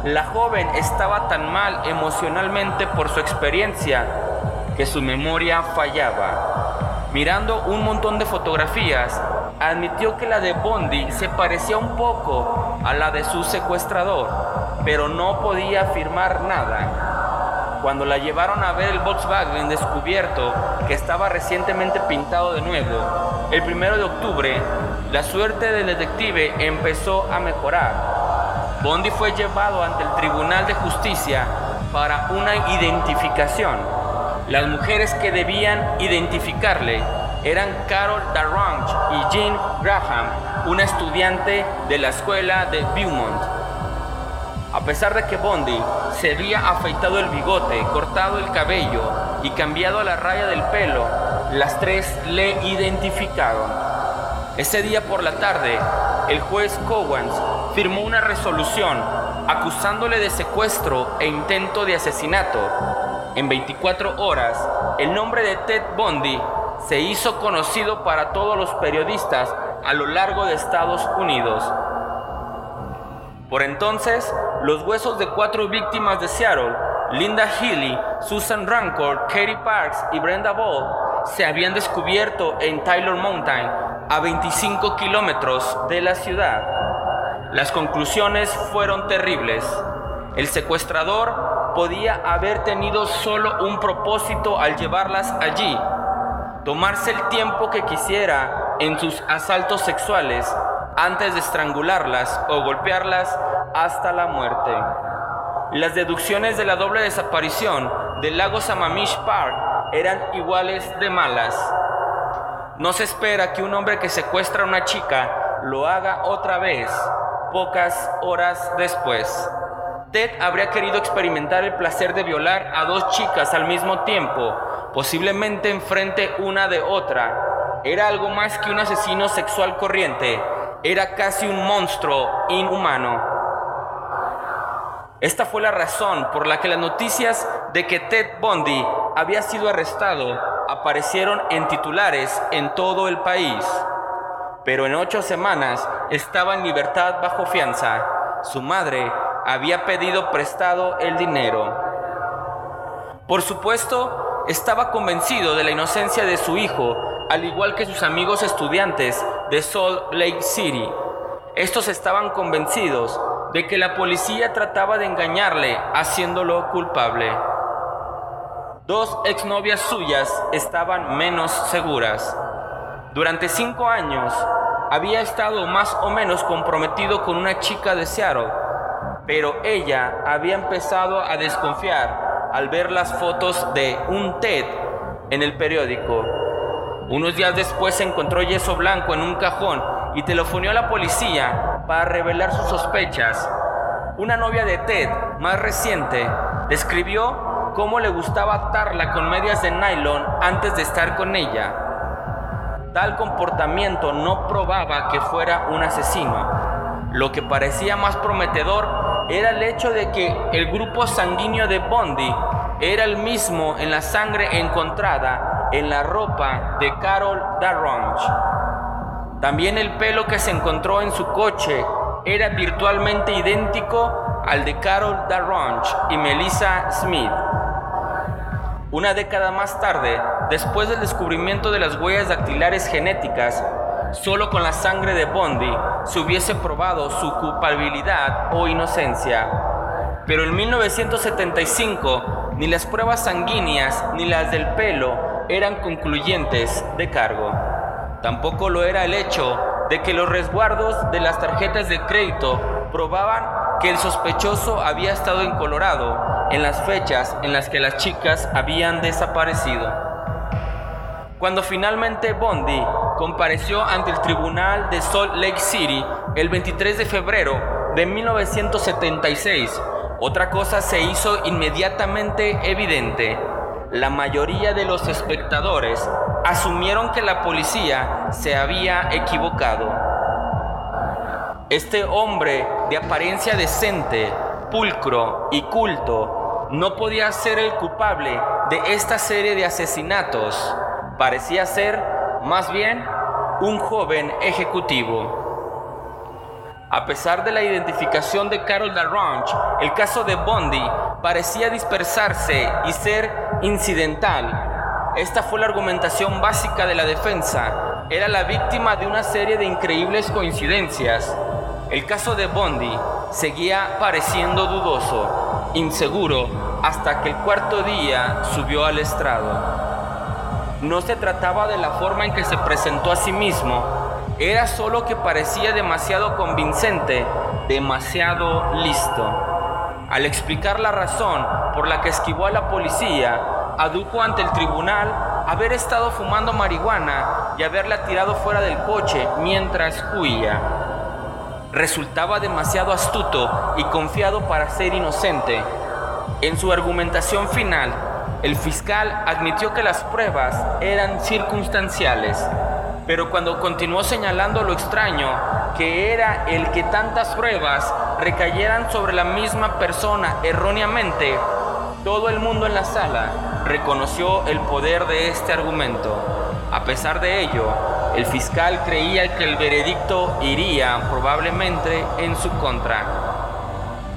La 0.04 0.24
joven 0.32 0.66
estaba 0.76 1.28
tan 1.28 1.52
mal 1.52 1.82
emocionalmente 1.84 2.86
por 2.86 3.10
su 3.10 3.20
experiencia 3.20 4.06
que 4.78 4.86
su 4.86 5.02
memoria 5.02 5.62
fallaba. 5.62 7.08
Mirando 7.12 7.64
un 7.64 7.84
montón 7.84 8.18
de 8.18 8.24
fotografías, 8.24 9.20
admitió 9.68 10.16
que 10.16 10.26
la 10.26 10.40
de 10.40 10.52
Bondi 10.52 11.10
se 11.12 11.28
parecía 11.28 11.78
un 11.78 11.96
poco 11.96 12.78
a 12.84 12.94
la 12.94 13.10
de 13.10 13.24
su 13.24 13.44
secuestrador, 13.44 14.28
pero 14.84 15.08
no 15.08 15.40
podía 15.40 15.82
afirmar 15.82 16.42
nada. 16.42 17.78
Cuando 17.82 18.04
la 18.04 18.18
llevaron 18.18 18.62
a 18.62 18.72
ver 18.72 18.90
el 18.90 18.98
Volkswagen 19.00 19.68
descubierto, 19.68 20.52
que 20.86 20.94
estaba 20.94 21.28
recientemente 21.28 22.00
pintado 22.00 22.54
de 22.54 22.60
nuevo, 22.62 23.48
el 23.50 23.62
primero 23.62 23.96
de 23.96 24.04
octubre, 24.04 24.60
la 25.10 25.22
suerte 25.22 25.72
del 25.72 25.86
detective 25.86 26.54
empezó 26.58 27.28
a 27.32 27.40
mejorar 27.40 28.22
Bondi 28.82 29.10
fue 29.10 29.30
llevado 29.30 29.80
ante 29.80 30.02
el 30.02 30.12
Tribunal 30.16 30.66
de 30.66 30.74
Justicia 30.74 31.46
para 31.92 32.30
una 32.30 32.74
identificación. 32.74 33.76
Las 34.48 34.66
mujeres 34.66 35.14
que 35.14 35.30
debían 35.30 36.00
identificarle 36.00 37.00
eran 37.44 37.86
Carol 37.88 38.22
Darrange 38.32 38.94
y 39.12 39.34
Jean 39.34 39.58
Graham, 39.82 40.26
una 40.66 40.84
estudiante 40.84 41.64
de 41.88 41.98
la 41.98 42.10
escuela 42.10 42.66
de 42.66 42.84
Beaumont. 42.94 43.42
A 44.72 44.80
pesar 44.80 45.14
de 45.14 45.26
que 45.26 45.36
Bondi 45.36 45.78
se 46.20 46.34
había 46.34 46.68
afeitado 46.70 47.18
el 47.18 47.28
bigote, 47.30 47.78
cortado 47.92 48.38
el 48.38 48.50
cabello 48.52 49.02
y 49.42 49.50
cambiado 49.50 50.02
la 50.04 50.16
raya 50.16 50.46
del 50.46 50.62
pelo, 50.64 51.04
las 51.52 51.78
tres 51.80 52.06
le 52.28 52.62
identificaron. 52.68 53.70
Ese 54.56 54.82
día 54.82 55.02
por 55.02 55.22
la 55.22 55.32
tarde, 55.32 55.78
el 56.28 56.40
juez 56.40 56.78
Cowans 56.86 57.34
firmó 57.74 58.02
una 58.02 58.20
resolución 58.20 59.02
acusándole 59.48 60.20
de 60.20 60.30
secuestro 60.30 61.16
e 61.18 61.26
intento 61.26 61.84
de 61.84 61.96
asesinato. 61.96 62.60
En 63.34 63.48
24 63.48 64.22
horas, 64.22 64.56
el 64.98 65.12
nombre 65.12 65.42
de 65.42 65.56
Ted 65.56 65.82
Bundy 65.96 66.40
se 66.88 67.00
hizo 67.00 67.38
conocido 67.38 68.04
para 68.04 68.32
todos 68.32 68.56
los 68.56 68.70
periodistas 68.74 69.54
a 69.84 69.94
lo 69.94 70.06
largo 70.06 70.44
de 70.44 70.54
Estados 70.54 71.06
Unidos. 71.18 71.64
Por 73.48 73.62
entonces, 73.62 74.32
los 74.62 74.82
huesos 74.82 75.18
de 75.18 75.28
cuatro 75.28 75.68
víctimas 75.68 76.20
de 76.20 76.28
Seattle, 76.28 76.74
Linda 77.12 77.46
Healy, 77.46 77.98
Susan 78.20 78.66
Rancourt, 78.66 79.28
Katie 79.28 79.58
Parks 79.58 80.04
y 80.12 80.18
Brenda 80.20 80.52
Ball, 80.52 80.86
se 81.26 81.44
habían 81.44 81.74
descubierto 81.74 82.56
en 82.60 82.82
Tyler 82.84 83.14
Mountain, 83.14 83.70
a 84.08 84.20
25 84.20 84.96
kilómetros 84.96 85.88
de 85.88 86.00
la 86.00 86.14
ciudad. 86.14 86.66
Las 87.52 87.70
conclusiones 87.70 88.50
fueron 88.72 89.08
terribles. 89.08 89.64
El 90.36 90.46
secuestrador 90.46 91.72
podía 91.74 92.20
haber 92.24 92.64
tenido 92.64 93.06
solo 93.06 93.66
un 93.66 93.78
propósito 93.80 94.58
al 94.58 94.76
llevarlas 94.76 95.30
allí, 95.40 95.78
tomarse 96.64 97.10
el 97.10 97.28
tiempo 97.28 97.70
que 97.70 97.84
quisiera 97.84 98.76
en 98.78 98.98
sus 98.98 99.22
asaltos 99.28 99.80
sexuales 99.82 100.50
antes 100.96 101.34
de 101.34 101.40
estrangularlas 101.40 102.40
o 102.48 102.62
golpearlas 102.62 103.36
hasta 103.74 104.12
la 104.12 104.26
muerte. 104.26 104.70
Las 105.72 105.94
deducciones 105.94 106.56
de 106.56 106.64
la 106.64 106.76
doble 106.76 107.02
desaparición 107.02 107.90
del 108.20 108.36
lago 108.36 108.60
Samamish 108.60 109.16
Park 109.24 109.54
eran 109.92 110.20
iguales 110.34 110.88
de 111.00 111.10
malas. 111.10 111.56
No 112.78 112.92
se 112.92 113.04
espera 113.04 113.52
que 113.52 113.62
un 113.62 113.74
hombre 113.74 113.98
que 113.98 114.08
secuestra 114.08 114.62
a 114.62 114.66
una 114.66 114.84
chica 114.84 115.60
lo 115.62 115.86
haga 115.86 116.24
otra 116.24 116.58
vez 116.58 116.90
pocas 117.52 118.10
horas 118.22 118.72
después. 118.78 119.50
Ted 120.10 120.30
habría 120.40 120.70
querido 120.70 120.98
experimentar 120.98 121.64
el 121.64 121.74
placer 121.74 122.14
de 122.14 122.22
violar 122.22 122.70
a 122.74 122.84
dos 122.84 123.08
chicas 123.10 123.54
al 123.54 123.66
mismo 123.66 124.00
tiempo, 124.00 124.56
posiblemente 124.92 125.70
enfrente 125.70 126.34
una 126.38 126.68
de 126.68 126.80
otra. 126.80 127.80
Era 127.84 128.08
algo 128.08 128.28
más 128.28 128.58
que 128.58 128.70
un 128.70 128.78
asesino 128.78 129.28
sexual 129.28 129.76
corriente, 129.76 130.40
era 130.82 131.14
casi 131.14 131.46
un 131.46 131.66
monstruo 131.66 132.28
inhumano. 132.48 133.32
Esta 135.20 135.46
fue 135.46 135.62
la 135.62 135.70
razón 135.70 136.28
por 136.32 136.46
la 136.46 136.60
que 136.60 136.68
las 136.68 136.78
noticias 136.78 137.48
de 137.72 137.86
que 137.86 138.00
Ted 138.00 138.40
Bundy 138.40 138.84
había 139.14 139.42
sido 139.42 139.68
arrestado 139.68 140.36
aparecieron 140.68 141.40
en 141.50 141.68
titulares 141.68 142.42
en 142.50 142.74
todo 142.74 143.06
el 143.06 143.20
país. 143.20 143.64
Pero 144.64 144.86
en 144.86 144.94
ocho 144.94 145.22
semanas 145.22 145.88
estaba 146.10 146.54
en 146.54 146.64
libertad 146.64 147.20
bajo 147.22 147.46
fianza. 147.46 148.04
Su 148.42 148.62
madre 148.62 149.12
había 149.46 149.84
pedido 149.84 150.30
prestado 150.30 150.98
el 150.98 151.16
dinero. 151.16 151.72
Por 153.28 153.42
supuesto, 153.42 154.31
estaba 154.48 154.90
convencido 154.90 155.54
de 155.54 155.64
la 155.64 155.70
inocencia 155.70 156.24
de 156.24 156.36
su 156.36 156.56
hijo, 156.56 156.96
al 157.30 157.44
igual 157.44 157.74
que 157.74 157.86
sus 157.86 158.02
amigos 158.02 158.42
estudiantes 158.42 159.24
de 159.50 159.62
Salt 159.62 160.12
Lake 160.12 160.42
City. 160.42 160.88
Estos 161.56 161.88
estaban 161.88 162.30
convencidos 162.30 163.20
de 163.52 163.66
que 163.66 163.78
la 163.78 163.94
policía 163.94 164.52
trataba 164.52 164.98
de 164.98 165.06
engañarle 165.06 165.78
haciéndolo 165.94 166.70
culpable. 166.70 167.30
Dos 168.86 169.18
exnovias 169.24 169.80
suyas 169.80 170.30
estaban 170.52 171.16
menos 171.16 171.50
seguras. 171.70 172.36
Durante 173.14 173.48
cinco 173.48 173.86
años 173.86 174.34
había 174.90 175.20
estado 175.20 175.66
más 175.66 175.96
o 176.02 176.10
menos 176.10 176.42
comprometido 176.44 177.24
con 177.24 177.36
una 177.36 177.60
chica 177.60 177.94
de 177.94 178.06
Seattle 178.06 178.50
pero 179.26 179.62
ella 179.64 180.22
había 180.26 180.54
empezado 180.54 181.20
a 181.20 181.36
desconfiar 181.36 182.31
al 182.52 182.68
ver 182.68 182.92
las 182.92 183.14
fotos 183.14 183.72
de 183.72 183.98
un 184.08 184.38
Ted 184.40 184.66
en 185.30 185.42
el 185.42 185.56
periódico. 185.56 186.24
Unos 187.08 187.34
días 187.34 187.56
después 187.56 187.98
encontró 188.00 188.42
yeso 188.42 188.76
blanco 188.76 189.14
en 189.14 189.22
un 189.22 189.36
cajón 189.36 189.82
y 190.14 190.22
telefonió 190.22 190.70
a 190.70 190.74
la 190.74 190.90
policía 190.90 191.84
para 191.86 192.04
revelar 192.04 192.52
sus 192.52 192.66
sospechas. 192.66 193.48
Una 194.18 194.36
novia 194.36 194.66
de 194.66 194.76
Ted, 194.78 195.08
más 195.38 195.58
reciente, 195.60 196.28
describió 196.68 197.72
cómo 197.74 198.00
le 198.00 198.10
gustaba 198.10 198.54
atarla 198.68 199.14
con 199.14 199.30
medias 199.30 199.62
de 199.62 199.70
nylon 199.70 200.22
antes 200.42 200.76
de 200.76 200.82
estar 200.82 201.16
con 201.16 201.34
ella. 201.34 201.74
Tal 202.92 203.16
comportamiento 203.16 204.12
no 204.12 204.46
probaba 204.46 205.08
que 205.08 205.20
fuera 205.22 205.68
un 205.70 205.82
asesino. 205.82 207.08
Lo 207.12 207.32
que 207.32 207.40
parecía 207.42 207.96
más 207.96 208.16
prometedor 208.16 209.01
era 209.28 209.50
el 209.50 209.62
hecho 209.62 209.90
de 209.90 210.10
que 210.10 210.36
el 210.52 210.70
grupo 210.70 211.06
sanguíneo 211.06 211.66
de 211.66 211.78
Bondi 211.78 212.34
era 212.80 213.04
el 213.04 213.16
mismo 213.18 213.76
en 213.78 213.90
la 213.90 214.02
sangre 214.02 214.58
encontrada 214.58 215.68
en 215.72 215.88
la 215.88 216.02
ropa 216.02 216.76
de 216.80 216.92
Carol 216.98 217.40
Darronch. 217.60 218.20
También 219.40 219.78
el 219.78 219.96
pelo 219.96 220.26
que 220.26 220.38
se 220.38 220.50
encontró 220.50 221.00
en 221.02 221.12
su 221.12 221.26
coche 221.28 221.84
era 222.24 222.50
virtualmente 222.50 223.32
idéntico 223.32 224.42
al 224.46 224.64
de 224.64 224.78
Carol 224.78 225.26
Darronch 225.28 225.88
y 226.10 226.16
Melissa 226.16 226.90
Smith. 226.90 227.30
Una 228.90 229.14
década 229.14 229.50
más 229.50 229.80
tarde, 229.80 230.20
después 230.50 230.88
del 230.88 231.00
descubrimiento 231.00 231.70
de 231.70 231.78
las 231.78 231.96
huellas 231.96 232.28
dactilares 232.28 232.88
genéticas, 232.88 233.64
Solo 234.12 234.50
con 234.50 234.62
la 234.62 234.72
sangre 234.72 235.14
de 235.14 235.24
Bondi 235.24 235.74
se 236.04 236.20
hubiese 236.20 236.54
probado 236.54 237.10
su 237.10 237.32
culpabilidad 237.34 238.50
o 238.52 238.68
inocencia. 238.68 239.48
Pero 240.26 240.44
en 240.44 240.54
1975 240.54 242.52
ni 242.56 242.66
las 242.66 242.86
pruebas 242.86 243.24
sanguíneas 243.24 244.04
ni 244.14 244.26
las 244.26 244.50
del 244.50 244.66
pelo 244.74 245.16
eran 245.48 245.76
concluyentes 245.76 246.84
de 246.96 247.10
cargo. 247.10 247.52
Tampoco 248.22 248.70
lo 248.70 248.84
era 248.84 249.04
el 249.04 249.14
hecho 249.14 249.58
de 249.90 250.00
que 250.02 250.14
los 250.14 250.28
resguardos 250.28 251.10
de 251.10 251.20
las 251.20 251.38
tarjetas 251.38 251.88
de 251.88 252.00
crédito 252.06 252.88
probaban 252.92 253.78
que 253.80 253.90
el 253.90 253.98
sospechoso 253.98 254.80
había 254.80 255.12
estado 255.12 255.42
en 255.42 255.50
Colorado 255.52 256.48
en 256.50 256.62
las 256.62 256.82
fechas 256.82 257.36
en 257.42 257.52
las 257.52 257.68
que 257.68 257.80
las 257.80 257.96
chicas 257.96 258.48
habían 258.54 259.02
desaparecido. 259.02 259.90
Cuando 261.38 261.62
finalmente 261.62 262.34
Bondi 262.34 262.80
compareció 263.22 263.84
ante 263.84 264.10
el 264.10 264.20
tribunal 264.20 264.90
de 264.90 265.00
Salt 265.00 265.36
Lake 265.36 265.60
City 265.60 266.04
el 266.34 266.48
23 266.48 266.98
de 266.98 267.04
febrero 267.06 267.92
de 267.94 268.04
1976, 268.04 269.80
otra 270.18 270.50
cosa 270.50 270.80
se 270.80 271.00
hizo 271.00 271.46
inmediatamente 271.46 272.58
evidente. 272.68 273.38
La 273.92 274.10
mayoría 274.10 274.74
de 274.74 274.84
los 274.84 275.06
espectadores 275.06 276.04
asumieron 276.44 277.12
que 277.12 277.22
la 277.22 277.42
policía 277.42 278.26
se 278.32 278.56
había 278.56 279.10
equivocado. 279.12 279.94
Este 281.70 282.02
hombre 282.02 282.66
de 282.90 282.96
apariencia 282.96 283.54
decente, 283.54 284.32
pulcro 284.72 285.46
y 285.52 285.62
culto 285.62 286.66
no 286.72 286.96
podía 286.96 287.30
ser 287.30 287.60
el 287.60 287.72
culpable 287.74 288.40
de 288.68 288.94
esta 288.94 289.16
serie 289.16 289.54
de 289.54 289.64
asesinatos 289.64 290.74
parecía 291.18 291.66
ser 291.66 292.02
más 292.42 292.72
bien 292.72 293.04
un 293.62 293.78
joven 293.78 294.32
ejecutivo. 294.42 295.38
A 296.90 297.06
pesar 297.06 297.44
de 297.44 297.52
la 297.52 297.62
identificación 297.62 298.50
de 298.50 298.64
Carol 298.64 298.92
Darrange, 298.92 299.54
el 299.80 299.94
caso 299.94 300.24
de 300.24 300.34
Bondi 300.34 300.82
parecía 301.22 301.70
dispersarse 301.70 302.68
y 302.86 302.92
ser 302.92 303.30
incidental. 303.62 305.12
Esta 305.14 305.44
fue 305.44 305.60
la 305.60 305.66
argumentación 305.66 306.40
básica 306.40 306.86
de 306.86 306.96
la 306.96 307.04
defensa. 307.04 308.06
Era 308.10 308.26
la 308.26 308.42
víctima 308.42 308.96
de 308.96 309.06
una 309.06 309.22
serie 309.22 309.56
de 309.56 309.64
increíbles 309.64 310.28
coincidencias. 310.32 311.32
El 311.88 312.04
caso 312.04 312.34
de 312.34 312.48
Bondi 312.48 312.92
seguía 313.30 313.96
pareciendo 314.00 314.66
dudoso, 314.66 315.70
inseguro, 315.74 316.80
hasta 316.82 317.22
que 317.22 317.28
el 317.28 317.36
cuarto 317.36 317.84
día 317.84 318.42
subió 318.56 318.84
al 318.84 318.98
estrado. 318.98 319.71
No 320.82 321.00
se 321.00 321.14
trataba 321.14 321.68
de 321.68 321.76
la 321.76 321.90
forma 321.90 322.24
en 322.24 322.34
que 322.34 322.42
se 322.42 322.58
presentó 322.58 323.12
a 323.12 323.16
sí 323.16 323.30
mismo, 323.30 323.84
era 324.40 324.66
solo 324.66 325.04
que 325.04 325.14
parecía 325.14 325.70
demasiado 325.70 326.36
convincente, 326.36 327.24
demasiado 327.68 328.74
listo. 328.74 329.24
Al 330.10 330.26
explicar 330.26 330.80
la 330.80 330.90
razón 330.90 331.46
por 331.76 331.86
la 331.86 332.00
que 332.00 332.08
esquivó 332.08 332.46
a 332.46 332.50
la 332.50 332.68
policía, 332.68 333.40
adujo 333.78 334.20
ante 334.20 334.42
el 334.42 334.50
tribunal 334.50 335.44
haber 335.46 335.72
estado 335.72 336.10
fumando 336.10 336.52
marihuana 336.52 337.54
y 337.58 337.62
haberla 337.62 338.02
tirado 338.02 338.34
fuera 338.34 338.60
del 338.60 338.76
coche 338.78 339.28
mientras 339.38 340.04
huía. 340.16 340.60
Resultaba 341.70 342.40
demasiado 342.40 342.92
astuto 342.92 343.74
y 343.76 343.84
confiado 343.84 344.48
para 344.48 344.68
ser 344.70 344.94
inocente. 344.94 345.62
En 346.40 346.58
su 346.58 346.72
argumentación 346.72 347.48
final, 347.50 347.92
el 348.42 348.56
fiscal 348.56 349.22
admitió 349.26 349.72
que 349.72 349.84
las 349.84 350.02
pruebas 350.04 350.56
eran 350.80 351.20
circunstanciales, 351.20 352.36
pero 353.06 353.30
cuando 353.30 353.60
continuó 353.60 354.02
señalando 354.02 354.64
lo 354.64 354.72
extraño, 354.72 355.28
que 355.76 356.12
era 356.12 356.46
el 356.48 356.68
que 356.72 356.82
tantas 356.82 357.28
pruebas 357.36 357.92
recayeran 358.18 358.90
sobre 358.90 359.12
la 359.12 359.22
misma 359.22 359.78
persona 359.78 360.36
erróneamente, 360.42 361.38
todo 362.02 362.28
el 362.30 362.40
mundo 362.40 362.66
en 362.66 362.74
la 362.74 362.84
sala 362.84 363.30
reconoció 363.64 364.44
el 364.48 364.58
poder 364.60 365.06
de 365.06 365.28
este 365.28 365.52
argumento. 365.52 366.12
A 366.72 366.82
pesar 366.82 367.20
de 367.20 367.42
ello, 367.42 367.66
el 368.16 368.26
fiscal 368.26 368.82
creía 368.84 369.36
que 369.36 369.44
el 369.44 369.54
veredicto 369.54 370.36
iría 370.40 371.00
probablemente 371.10 372.04
en 372.18 372.34
su 372.36 372.50
contra. 372.58 373.04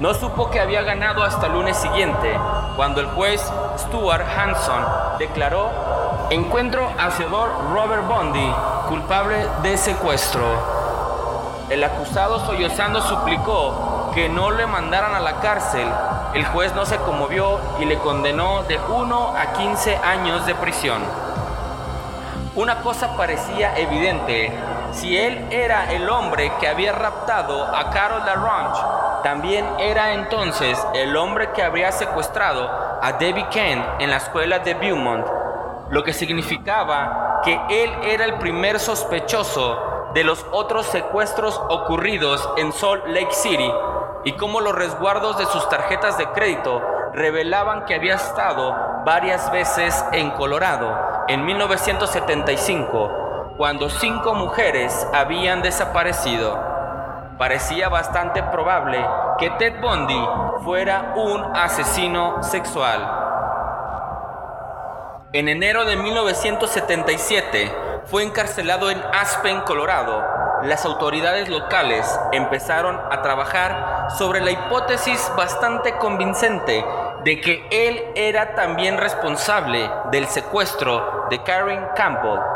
No 0.00 0.12
supo 0.14 0.50
que 0.50 0.60
había 0.60 0.82
ganado 0.82 1.22
hasta 1.22 1.46
el 1.46 1.52
lunes 1.52 1.76
siguiente, 1.76 2.36
cuando 2.76 3.00
el 3.00 3.06
juez 3.06 3.40
Stuart 3.78 4.24
Hanson 4.36 4.84
declaró 5.18 5.70
encuentro 6.30 6.90
a 6.98 7.08
Theodore 7.10 7.52
Robert 7.72 8.06
Bondi 8.06 8.52
culpable 8.88 9.46
de 9.62 9.76
secuestro. 9.76 10.44
El 11.68 11.82
acusado 11.84 12.44
sollozando 12.46 13.02
suplicó 13.02 14.10
que 14.14 14.28
no 14.28 14.50
le 14.50 14.66
mandaran 14.66 15.14
a 15.14 15.20
la 15.20 15.40
cárcel. 15.40 15.86
El 16.34 16.44
juez 16.46 16.74
no 16.74 16.86
se 16.86 16.96
conmovió 16.98 17.58
y 17.80 17.84
le 17.84 17.98
condenó 17.98 18.62
de 18.64 18.78
1 18.78 19.34
a 19.36 19.52
15 19.52 19.96
años 19.96 20.46
de 20.46 20.54
prisión. 20.54 21.02
Una 22.54 22.80
cosa 22.80 23.16
parecía 23.16 23.76
evidente. 23.76 24.56
Si 24.92 25.16
él 25.18 25.48
era 25.50 25.92
el 25.92 26.08
hombre 26.08 26.52
que 26.58 26.68
había 26.68 26.92
raptado 26.92 27.64
a 27.64 27.90
Carol 27.90 28.24
LaRange, 28.24 28.80
también 29.22 29.66
era 29.78 30.14
entonces 30.14 30.78
el 30.94 31.16
hombre 31.16 31.50
que 31.50 31.62
habría 31.62 31.90
secuestrado 31.90 32.70
a 33.06 33.12
Debbie 33.12 33.46
Kent 33.50 33.86
en 34.00 34.10
la 34.10 34.16
escuela 34.16 34.58
de 34.58 34.74
Beaumont, 34.74 35.24
lo 35.90 36.02
que 36.02 36.12
significaba 36.12 37.40
que 37.44 37.54
él 37.70 37.88
era 38.02 38.24
el 38.24 38.34
primer 38.34 38.80
sospechoso 38.80 40.10
de 40.12 40.24
los 40.24 40.44
otros 40.50 40.86
secuestros 40.86 41.56
ocurridos 41.68 42.48
en 42.56 42.72
Salt 42.72 43.06
Lake 43.06 43.30
City 43.30 43.70
y 44.24 44.32
cómo 44.32 44.60
los 44.60 44.74
resguardos 44.74 45.38
de 45.38 45.46
sus 45.46 45.68
tarjetas 45.68 46.18
de 46.18 46.26
crédito 46.30 46.82
revelaban 47.12 47.84
que 47.84 47.94
había 47.94 48.16
estado 48.16 48.74
varias 49.04 49.52
veces 49.52 50.04
en 50.10 50.32
Colorado 50.32 51.22
en 51.28 51.46
1975, 51.46 53.54
cuando 53.56 53.88
cinco 53.88 54.34
mujeres 54.34 55.06
habían 55.14 55.62
desaparecido. 55.62 56.75
Parecía 57.38 57.90
bastante 57.90 58.42
probable 58.42 59.04
que 59.38 59.50
Ted 59.50 59.80
Bundy 59.80 60.26
fuera 60.64 61.12
un 61.16 61.54
asesino 61.54 62.42
sexual. 62.42 63.24
En 65.34 65.48
enero 65.48 65.84
de 65.84 65.96
1977 65.96 67.70
fue 68.06 68.22
encarcelado 68.22 68.90
en 68.90 69.02
Aspen, 69.12 69.60
Colorado. 69.62 70.24
Las 70.62 70.86
autoridades 70.86 71.50
locales 71.50 72.18
empezaron 72.32 72.98
a 73.10 73.20
trabajar 73.20 74.08
sobre 74.16 74.40
la 74.40 74.52
hipótesis 74.52 75.30
bastante 75.36 75.98
convincente 75.98 76.82
de 77.24 77.40
que 77.40 77.66
él 77.70 78.02
era 78.14 78.54
también 78.54 78.96
responsable 78.96 79.90
del 80.10 80.26
secuestro 80.26 81.26
de 81.28 81.42
Karen 81.42 81.88
Campbell. 81.94 82.55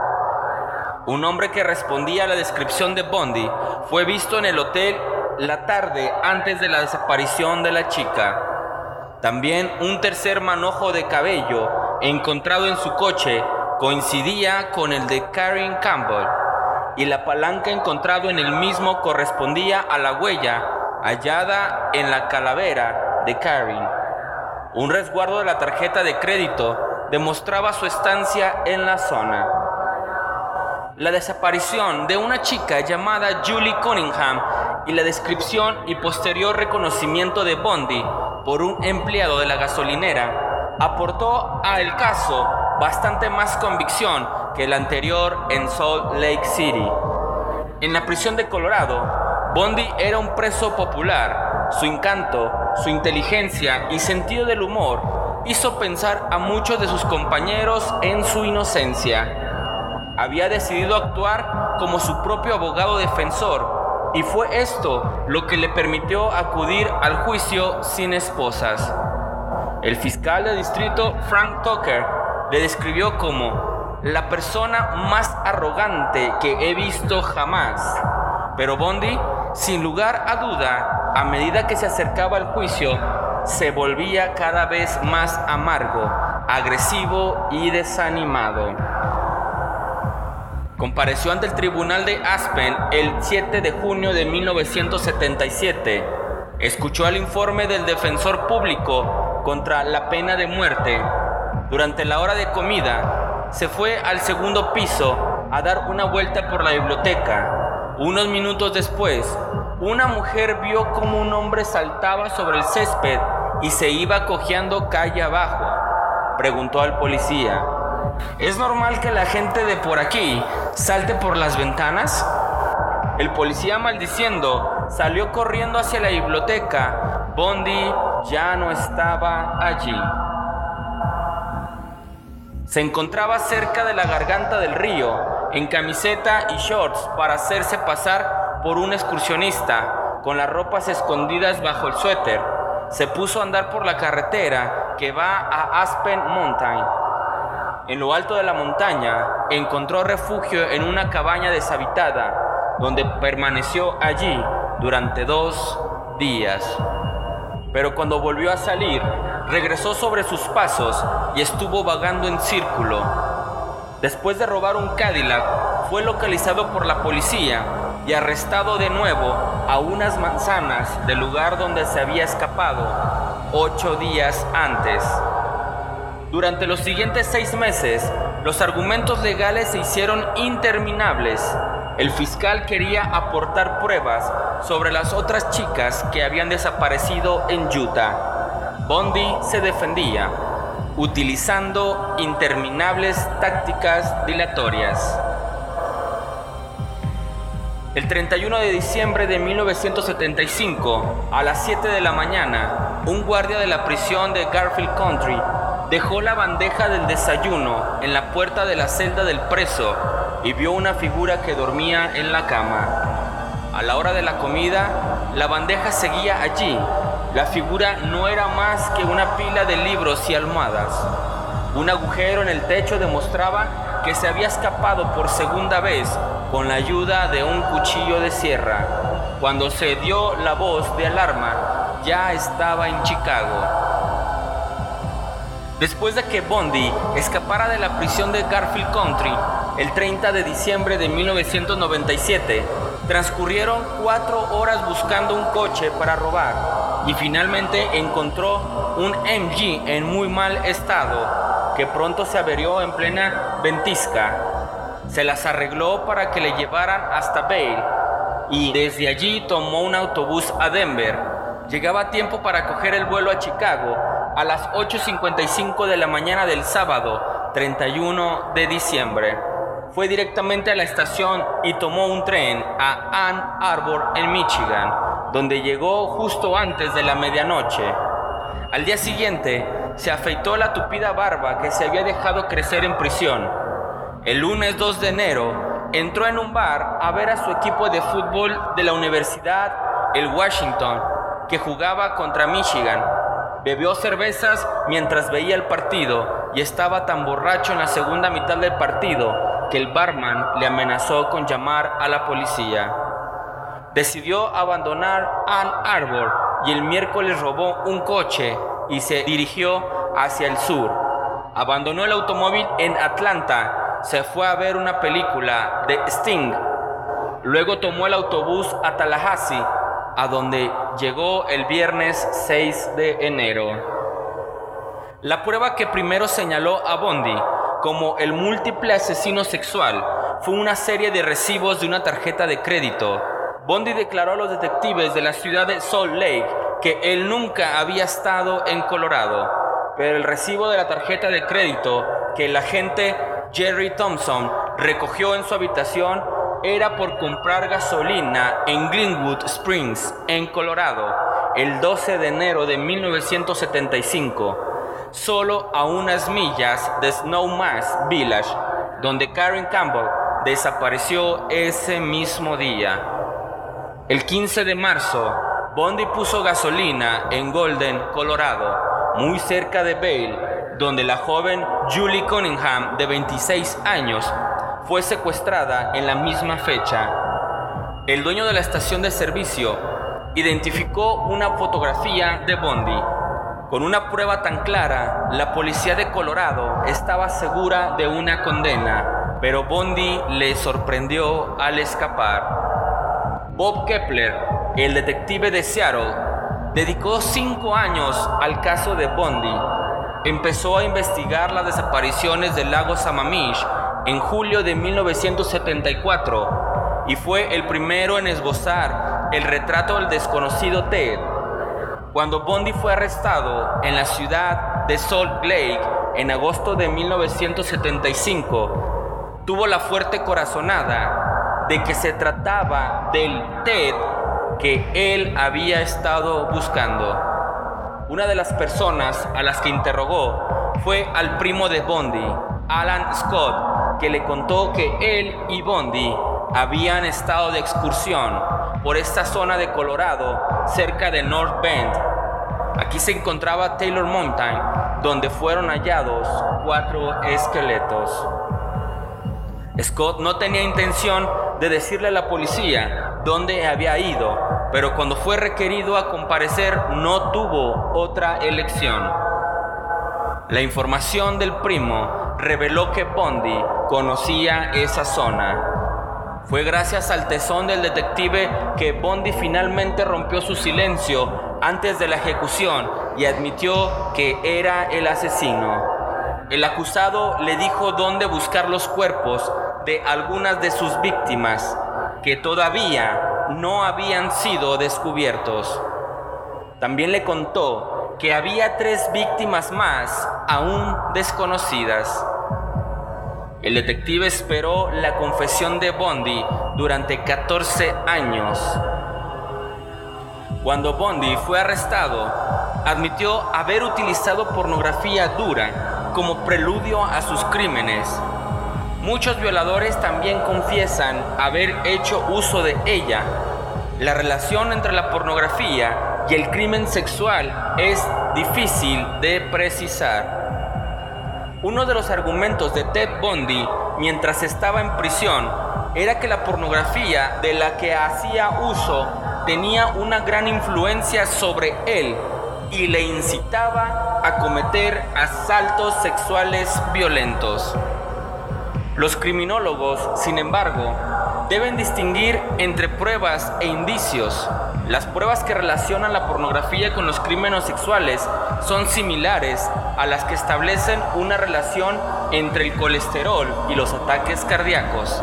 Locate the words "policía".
116.98-117.62, 123.32-123.78, 167.02-167.64, 302.26-302.90, 385.52-385.94, 452.28-453.20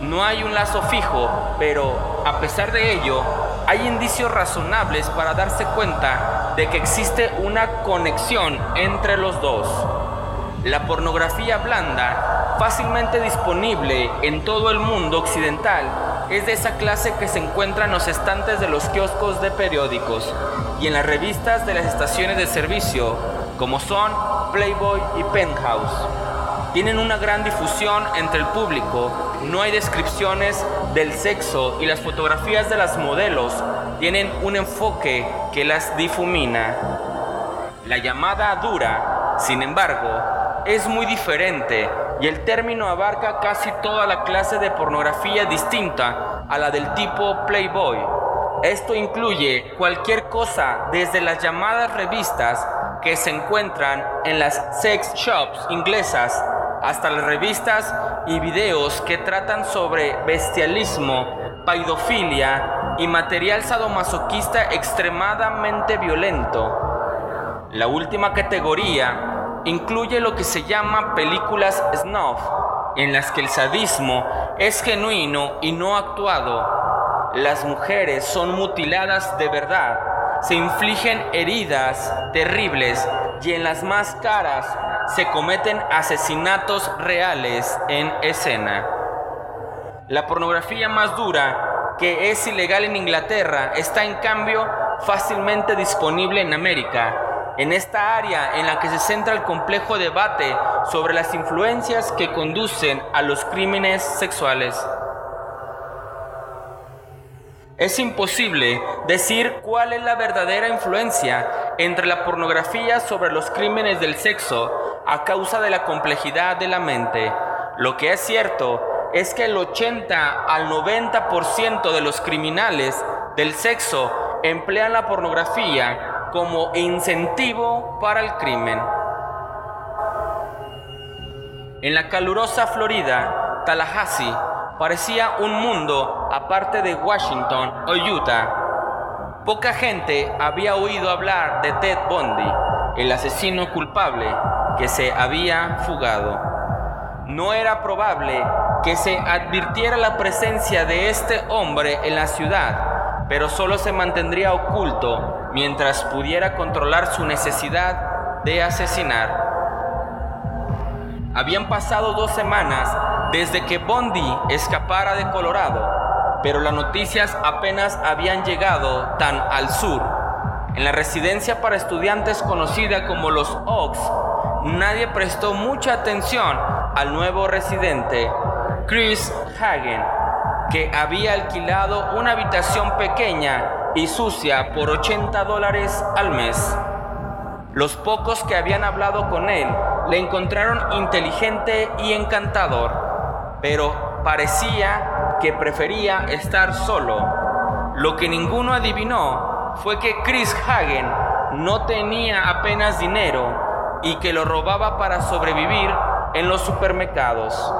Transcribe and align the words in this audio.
No 0.00 0.24
hay 0.24 0.42
un 0.42 0.54
lazo 0.54 0.82
fijo, 0.82 1.28
pero 1.58 2.22
a 2.24 2.40
pesar 2.40 2.72
de 2.72 2.92
ello, 2.92 3.22
hay 3.66 3.86
indicios 3.86 4.30
razonables 4.30 5.08
para 5.10 5.34
darse 5.34 5.64
cuenta 5.64 6.54
de 6.56 6.68
que 6.68 6.76
existe 6.76 7.30
una 7.38 7.82
conexión 7.82 8.58
entre 8.76 9.16
los 9.16 9.40
dos. 9.40 9.68
La 10.64 10.86
pornografía 10.86 11.58
blanda, 11.58 12.56
fácilmente 12.58 13.20
disponible 13.20 14.10
en 14.22 14.44
todo 14.44 14.70
el 14.70 14.78
mundo 14.78 15.18
occidental, 15.18 15.84
es 16.30 16.46
de 16.46 16.52
esa 16.52 16.76
clase 16.76 17.14
que 17.18 17.28
se 17.28 17.38
encuentra 17.38 17.86
en 17.86 17.92
los 17.92 18.06
estantes 18.08 18.60
de 18.60 18.68
los 18.68 18.84
kioscos 18.90 19.40
de 19.40 19.50
periódicos 19.50 20.32
y 20.80 20.86
en 20.86 20.92
las 20.92 21.04
revistas 21.04 21.66
de 21.66 21.74
las 21.74 21.86
estaciones 21.86 22.36
de 22.36 22.46
servicio, 22.46 23.16
como 23.58 23.80
son 23.80 24.12
Playboy 24.52 25.00
y 25.18 25.24
Penthouse. 25.24 26.08
Tienen 26.72 26.98
una 26.98 27.16
gran 27.16 27.44
difusión 27.44 28.04
entre 28.16 28.40
el 28.40 28.46
público, 28.46 29.10
no 29.44 29.62
hay 29.62 29.72
descripciones 29.72 30.64
del 30.94 31.12
sexo 31.12 31.78
y 31.80 31.86
las 31.86 32.00
fotografías 32.00 32.68
de 32.68 32.76
las 32.76 32.96
modelos 32.98 33.52
tienen 33.98 34.30
un 34.42 34.56
enfoque 34.56 35.26
que 35.52 35.64
las 35.64 35.96
difumina. 35.96 36.76
La 37.86 37.98
llamada 37.98 38.54
dura, 38.56 39.36
sin 39.38 39.62
embargo, 39.62 40.08
es 40.66 40.86
muy 40.86 41.06
diferente 41.06 41.88
y 42.20 42.26
el 42.26 42.44
término 42.44 42.88
abarca 42.88 43.40
casi 43.40 43.70
toda 43.82 44.06
la 44.06 44.24
clase 44.24 44.58
de 44.58 44.70
pornografía 44.70 45.46
distinta 45.46 46.44
a 46.48 46.58
la 46.58 46.70
del 46.70 46.92
tipo 46.94 47.46
Playboy. 47.46 48.17
Esto 48.62 48.94
incluye 48.94 49.74
cualquier 49.78 50.28
cosa 50.28 50.88
desde 50.90 51.20
las 51.20 51.42
llamadas 51.42 51.94
revistas 51.94 52.66
que 53.02 53.16
se 53.16 53.30
encuentran 53.30 54.04
en 54.24 54.40
las 54.40 54.80
sex 54.82 55.14
shops 55.14 55.66
inglesas 55.70 56.44
hasta 56.82 57.10
las 57.10 57.24
revistas 57.24 57.94
y 58.26 58.40
videos 58.40 59.00
que 59.02 59.18
tratan 59.18 59.64
sobre 59.64 60.16
bestialismo, 60.24 61.26
paidofilia 61.64 62.96
y 62.98 63.06
material 63.06 63.62
sadomasoquista 63.62 64.72
extremadamente 64.72 65.96
violento. 65.98 67.68
La 67.72 67.86
última 67.86 68.32
categoría 68.32 69.60
incluye 69.66 70.18
lo 70.20 70.34
que 70.34 70.44
se 70.44 70.64
llama 70.64 71.14
películas 71.14 71.82
snuff, 71.94 72.40
en 72.96 73.12
las 73.12 73.30
que 73.30 73.40
el 73.40 73.48
sadismo 73.48 74.24
es 74.58 74.82
genuino 74.82 75.58
y 75.60 75.70
no 75.70 75.96
actuado. 75.96 76.87
Las 77.38 77.64
mujeres 77.64 78.24
son 78.24 78.56
mutiladas 78.56 79.38
de 79.38 79.48
verdad, 79.48 80.00
se 80.42 80.56
infligen 80.56 81.24
heridas 81.32 82.12
terribles 82.32 83.08
y 83.42 83.52
en 83.52 83.62
las 83.62 83.84
más 83.84 84.16
caras 84.16 84.66
se 85.14 85.24
cometen 85.28 85.80
asesinatos 85.88 86.90
reales 86.98 87.78
en 87.88 88.12
escena. 88.22 88.84
La 90.08 90.26
pornografía 90.26 90.88
más 90.88 91.14
dura, 91.16 91.94
que 91.96 92.32
es 92.32 92.44
ilegal 92.48 92.82
en 92.82 92.96
Inglaterra, 92.96 93.70
está 93.76 94.04
en 94.04 94.16
cambio 94.16 94.68
fácilmente 95.06 95.76
disponible 95.76 96.40
en 96.40 96.52
América 96.52 97.54
en 97.56 97.72
esta 97.72 98.16
área 98.16 98.56
en 98.58 98.66
la 98.66 98.78
que 98.78 98.88
se 98.88 98.98
centra 99.00 99.34
el 99.34 99.42
complejo 99.42 99.98
debate 99.98 100.56
sobre 100.92 101.12
las 101.12 101.34
influencias 101.34 102.10
que 102.12 102.32
conducen 102.32 103.02
a 103.12 103.22
los 103.22 103.44
crímenes 103.46 104.02
sexuales. 104.02 104.76
Es 107.78 108.00
imposible 108.00 108.82
decir 109.06 109.60
cuál 109.62 109.92
es 109.92 110.02
la 110.02 110.16
verdadera 110.16 110.66
influencia 110.66 111.74
entre 111.78 112.06
la 112.06 112.24
pornografía 112.24 112.98
sobre 112.98 113.30
los 113.30 113.50
crímenes 113.50 114.00
del 114.00 114.16
sexo 114.16 115.00
a 115.06 115.22
causa 115.22 115.60
de 115.60 115.70
la 115.70 115.84
complejidad 115.84 116.56
de 116.56 116.66
la 116.66 116.80
mente. 116.80 117.32
Lo 117.76 117.96
que 117.96 118.12
es 118.12 118.20
cierto 118.20 118.82
es 119.14 119.32
que 119.32 119.44
el 119.44 119.56
80 119.56 120.44
al 120.46 120.68
90% 120.68 121.92
de 121.92 122.00
los 122.00 122.20
criminales 122.20 123.00
del 123.36 123.54
sexo 123.54 124.40
emplean 124.42 124.92
la 124.92 125.06
pornografía 125.06 126.30
como 126.32 126.72
incentivo 126.74 128.00
para 128.00 128.22
el 128.22 128.32
crimen. 128.38 128.82
En 131.80 131.94
la 131.94 132.08
calurosa 132.08 132.66
Florida, 132.66 133.62
Tallahassee 133.64 134.34
parecía 134.78 135.30
un 135.40 135.52
mundo 135.52 136.28
aparte 136.32 136.82
de 136.82 136.94
Washington 136.94 137.72
o 137.88 137.92
Utah. 138.14 139.42
Poca 139.44 139.72
gente 139.72 140.32
había 140.38 140.76
oído 140.76 141.10
hablar 141.10 141.62
de 141.62 141.72
Ted 141.74 141.98
Bundy, 142.08 142.52
el 142.96 143.10
asesino 143.10 143.72
culpable 143.72 144.26
que 144.76 144.86
se 144.86 145.12
había 145.12 145.78
fugado. 145.86 146.38
No 147.26 147.52
era 147.52 147.82
probable 147.82 148.44
que 148.84 148.94
se 148.94 149.18
advirtiera 149.18 149.96
la 149.96 150.16
presencia 150.16 150.84
de 150.84 151.10
este 151.10 151.44
hombre 151.48 151.98
en 152.04 152.14
la 152.14 152.26
ciudad, 152.26 153.26
pero 153.28 153.48
solo 153.48 153.78
se 153.78 153.92
mantendría 153.92 154.52
oculto 154.52 155.50
mientras 155.52 156.04
pudiera 156.04 156.54
controlar 156.54 157.08
su 157.08 157.24
necesidad 157.24 158.42
de 158.44 158.62
asesinar. 158.62 159.48
Habían 161.34 161.68
pasado 161.68 162.14
dos 162.14 162.30
semanas 162.32 162.96
desde 163.32 163.64
que 163.66 163.78
Bondi 163.78 164.38
escapara 164.48 165.14
de 165.14 165.30
Colorado, 165.30 166.40
pero 166.42 166.60
las 166.60 166.72
noticias 166.72 167.36
apenas 167.44 167.98
habían 168.04 168.44
llegado 168.44 169.16
tan 169.18 169.38
al 169.38 169.68
sur. 169.70 170.02
En 170.74 170.84
la 170.84 170.92
residencia 170.92 171.60
para 171.60 171.76
estudiantes 171.76 172.42
conocida 172.42 173.06
como 173.06 173.30
los 173.30 173.50
Oaks, 173.66 174.00
nadie 174.64 175.08
prestó 175.08 175.54
mucha 175.54 175.94
atención 175.94 176.58
al 176.94 177.12
nuevo 177.12 177.48
residente, 177.48 178.30
Chris 178.86 179.32
Hagen, 179.60 180.02
que 180.70 180.90
había 180.94 181.34
alquilado 181.34 182.18
una 182.18 182.32
habitación 182.32 182.96
pequeña 182.96 183.70
y 183.94 184.06
sucia 184.06 184.72
por 184.74 184.90
80 184.90 185.44
dólares 185.44 186.04
al 186.16 186.30
mes. 186.30 186.76
Los 187.72 187.96
pocos 187.96 188.42
que 188.44 188.56
habían 188.56 188.84
hablado 188.84 189.28
con 189.30 189.50
él 189.50 189.68
le 190.08 190.18
encontraron 190.18 190.92
inteligente 190.92 191.88
y 191.98 192.12
encantador, 192.12 193.07
pero 193.60 194.22
parecía 194.24 195.36
que 195.40 195.52
prefería 195.52 196.26
estar 196.28 196.74
solo. 196.74 197.94
Lo 197.96 198.16
que 198.16 198.28
ninguno 198.28 198.72
adivinó 198.72 199.74
fue 199.76 199.98
que 199.98 200.14
Chris 200.22 200.54
Hagen 200.66 201.06
no 201.52 201.86
tenía 201.86 202.48
apenas 202.48 202.98
dinero 202.98 204.00
y 204.02 204.16
que 204.16 204.32
lo 204.32 204.44
robaba 204.44 204.98
para 204.98 205.22
sobrevivir 205.22 205.90
en 206.34 206.48
los 206.48 206.60
supermercados. 206.60 207.74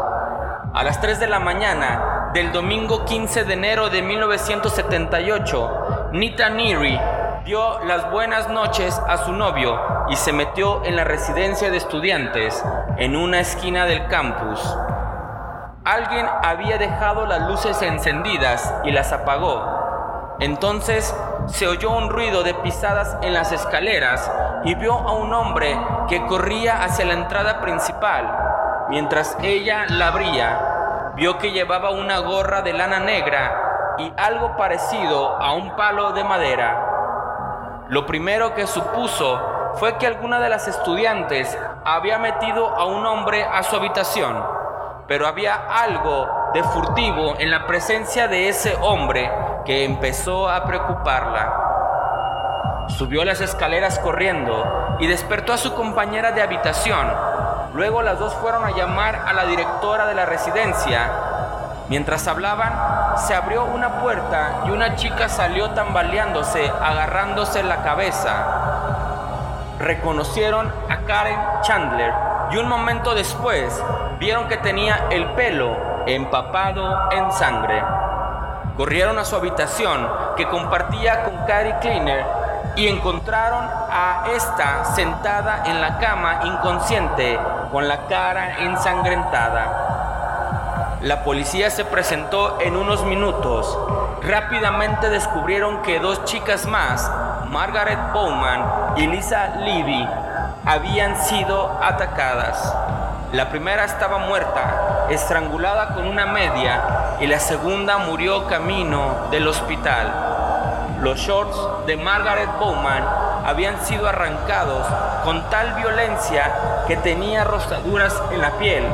A 0.75 0.83
las 0.83 1.01
3 1.01 1.21
de 1.21 1.27
la 1.27 1.39
mañana 1.39 2.31
del 2.35 2.53
domingo 2.53 3.05
15 3.05 3.45
de 3.45 3.55
enero 3.55 3.89
de 3.89 4.03
1978, 4.03 6.09
Nita 6.13 6.51
Neary 6.51 7.01
dio 7.45 7.83
las 7.85 8.11
buenas 8.11 8.49
noches 8.49 9.01
a 9.09 9.19
su 9.19 9.33
novio 9.33 9.81
y 10.09 10.17
se 10.17 10.33
metió 10.33 10.85
en 10.85 10.97
la 10.97 11.05
residencia 11.05 11.71
de 11.71 11.79
estudiantes 11.79 12.63
en 12.97 13.17
una 13.17 13.41
esquina 13.41 13.87
del 13.87 14.07
campus. 14.09 14.61
Alguien 15.89 16.29
había 16.43 16.77
dejado 16.77 17.25
las 17.25 17.49
luces 17.49 17.81
encendidas 17.81 18.75
y 18.85 18.91
las 18.91 19.11
apagó. 19.11 20.37
Entonces 20.39 21.17
se 21.47 21.67
oyó 21.67 21.93
un 21.93 22.11
ruido 22.11 22.43
de 22.43 22.53
pisadas 22.53 23.17
en 23.23 23.33
las 23.33 23.53
escaleras 23.53 24.31
y 24.65 24.75
vio 24.75 24.93
a 24.93 25.13
un 25.13 25.33
hombre 25.33 25.81
que 26.07 26.27
corría 26.27 26.85
hacia 26.85 27.07
la 27.07 27.15
entrada 27.15 27.63
principal. 27.63 28.37
Mientras 28.91 29.39
ella 29.41 29.87
la 29.89 30.09
abría, 30.09 31.13
vio 31.15 31.39
que 31.39 31.53
llevaba 31.53 31.89
una 31.89 32.19
gorra 32.19 32.61
de 32.61 32.75
lana 32.75 33.01
negra 33.01 33.97
y 33.97 34.13
algo 34.19 34.59
parecido 34.59 35.41
a 35.41 35.55
un 35.55 35.75
palo 35.75 36.13
de 36.13 36.23
madera. 36.23 37.87
Lo 37.89 38.05
primero 38.05 38.55
que 38.55 38.67
supuso 38.67 39.73
fue 39.77 39.97
que 39.97 40.07
alguna 40.07 40.39
de 40.39 40.51
las 40.51 40.69
estudiantes 40.69 41.59
había 41.87 42.19
metido 42.19 42.77
a 42.77 42.85
un 42.85 43.07
hombre 43.07 43.43
a 43.43 43.63
su 43.63 43.75
habitación, 43.75 44.58
pero 45.09 45.27
había 45.27 45.55
algo 45.55 46.51
de 46.53 46.63
furtivo 46.63 47.35
en 47.39 47.51
la 47.51 47.67
presencia 47.67 48.29
de 48.29 48.51
ese 48.51 48.77
hombre 48.83 49.33
que 49.65 49.85
empezó 49.85 50.51
a 50.51 50.65
preocuparla. 50.65 52.85
Subió 52.89 53.25
las 53.25 53.41
escaleras 53.41 53.99
corriendo 53.99 54.97
y 55.01 55.07
despertó 55.07 55.55
a 55.55 55.59
su 55.59 55.75
compañera 55.75 56.33
de 56.33 56.43
habitación. 56.43 57.11
Luego 57.73 58.03
las 58.03 58.19
dos 58.19 58.35
fueron 58.35 58.65
a 58.65 58.73
llamar 58.73 59.25
a 59.27 59.33
la 59.33 59.47
directora 59.47 60.07
de 60.07 60.15
la 60.15 60.27
residencia. 60.27 61.11
Mientras 61.89 62.29
hablaban, 62.29 63.17
se 63.17 63.35
abrió 63.35 63.65
una 63.65 64.03
puerta 64.03 64.65
y 64.67 64.71
una 64.71 64.95
chica 64.97 65.31
salió 65.31 65.71
tambaleándose, 65.71 66.71
agarrándose 66.83 67.63
la 67.63 67.83
cabeza. 67.83 68.45
Reconocieron 69.79 70.71
a 70.91 70.99
Karen 71.07 71.41
Chandler 71.63 72.13
y 72.51 72.59
un 72.59 72.69
momento 72.69 73.15
después 73.15 73.83
vieron 74.19 74.49
que 74.49 74.57
tenía 74.57 75.07
el 75.11 75.27
pelo 75.33 75.77
empapado 76.07 77.11
en 77.13 77.31
sangre. 77.33 77.83
Corrieron 78.77 79.19
a 79.19 79.25
su 79.25 79.37
habitación 79.37 80.09
que 80.37 80.47
compartía 80.47 81.25
con 81.25 81.37
Carrie 81.47 81.77
Cleaner 81.81 82.25
y 82.77 82.89
encontraron 82.89 83.65
a 83.91 84.27
esta 84.35 84.85
sentada 84.85 85.65
en 85.67 85.81
la 85.81 85.99
cama 85.99 86.41
inconsciente 86.45 87.39
con 87.73 87.89
la 87.89 88.07
cara 88.07 88.59
ensangrentada. 88.61 90.99
La 91.03 91.25
policía 91.25 91.71
se 91.71 91.85
presentó 91.85 92.61
en 92.61 92.77
unos 92.77 93.05
minutos 93.05 93.77
rápidamente 94.23 95.11
descubrieron 95.11 95.83
que 95.83 96.01
dos 96.01 96.25
chicas 96.25 96.67
más, 96.67 97.11
Margaret 97.51 97.99
Bowman 98.13 98.95
y 98.97 99.07
Lisa 99.07 99.57
Levy, 99.57 100.07
habían 100.65 101.17
sido 101.17 101.79
atacadas. 101.83 102.75
La 103.33 103.51
primera 103.51 103.85
estaba 103.85 104.17
muerta, 104.17 105.07
estrangulada 105.11 105.95
con 105.95 106.07
una 106.07 106.25
media, 106.25 107.17
y 107.21 107.27
la 107.27 107.39
segunda 107.39 107.99
murió 107.99 108.47
camino 108.47 109.29
del 109.31 109.47
hospital. 109.47 110.11
Los 111.03 111.19
shorts 111.19 111.87
de 111.87 111.99
Margaret 111.99 112.49
Bowman 112.59 113.05
habían 113.45 113.85
sido 113.85 114.09
arrancados 114.09 114.87
con 115.25 115.43
tal 115.51 115.75
violencia 115.75 116.51
que 116.87 116.97
tenía 116.97 117.45
rosaduras 117.45 118.15
en 118.33 118.41
la 118.41 118.53
piel. 118.53 118.85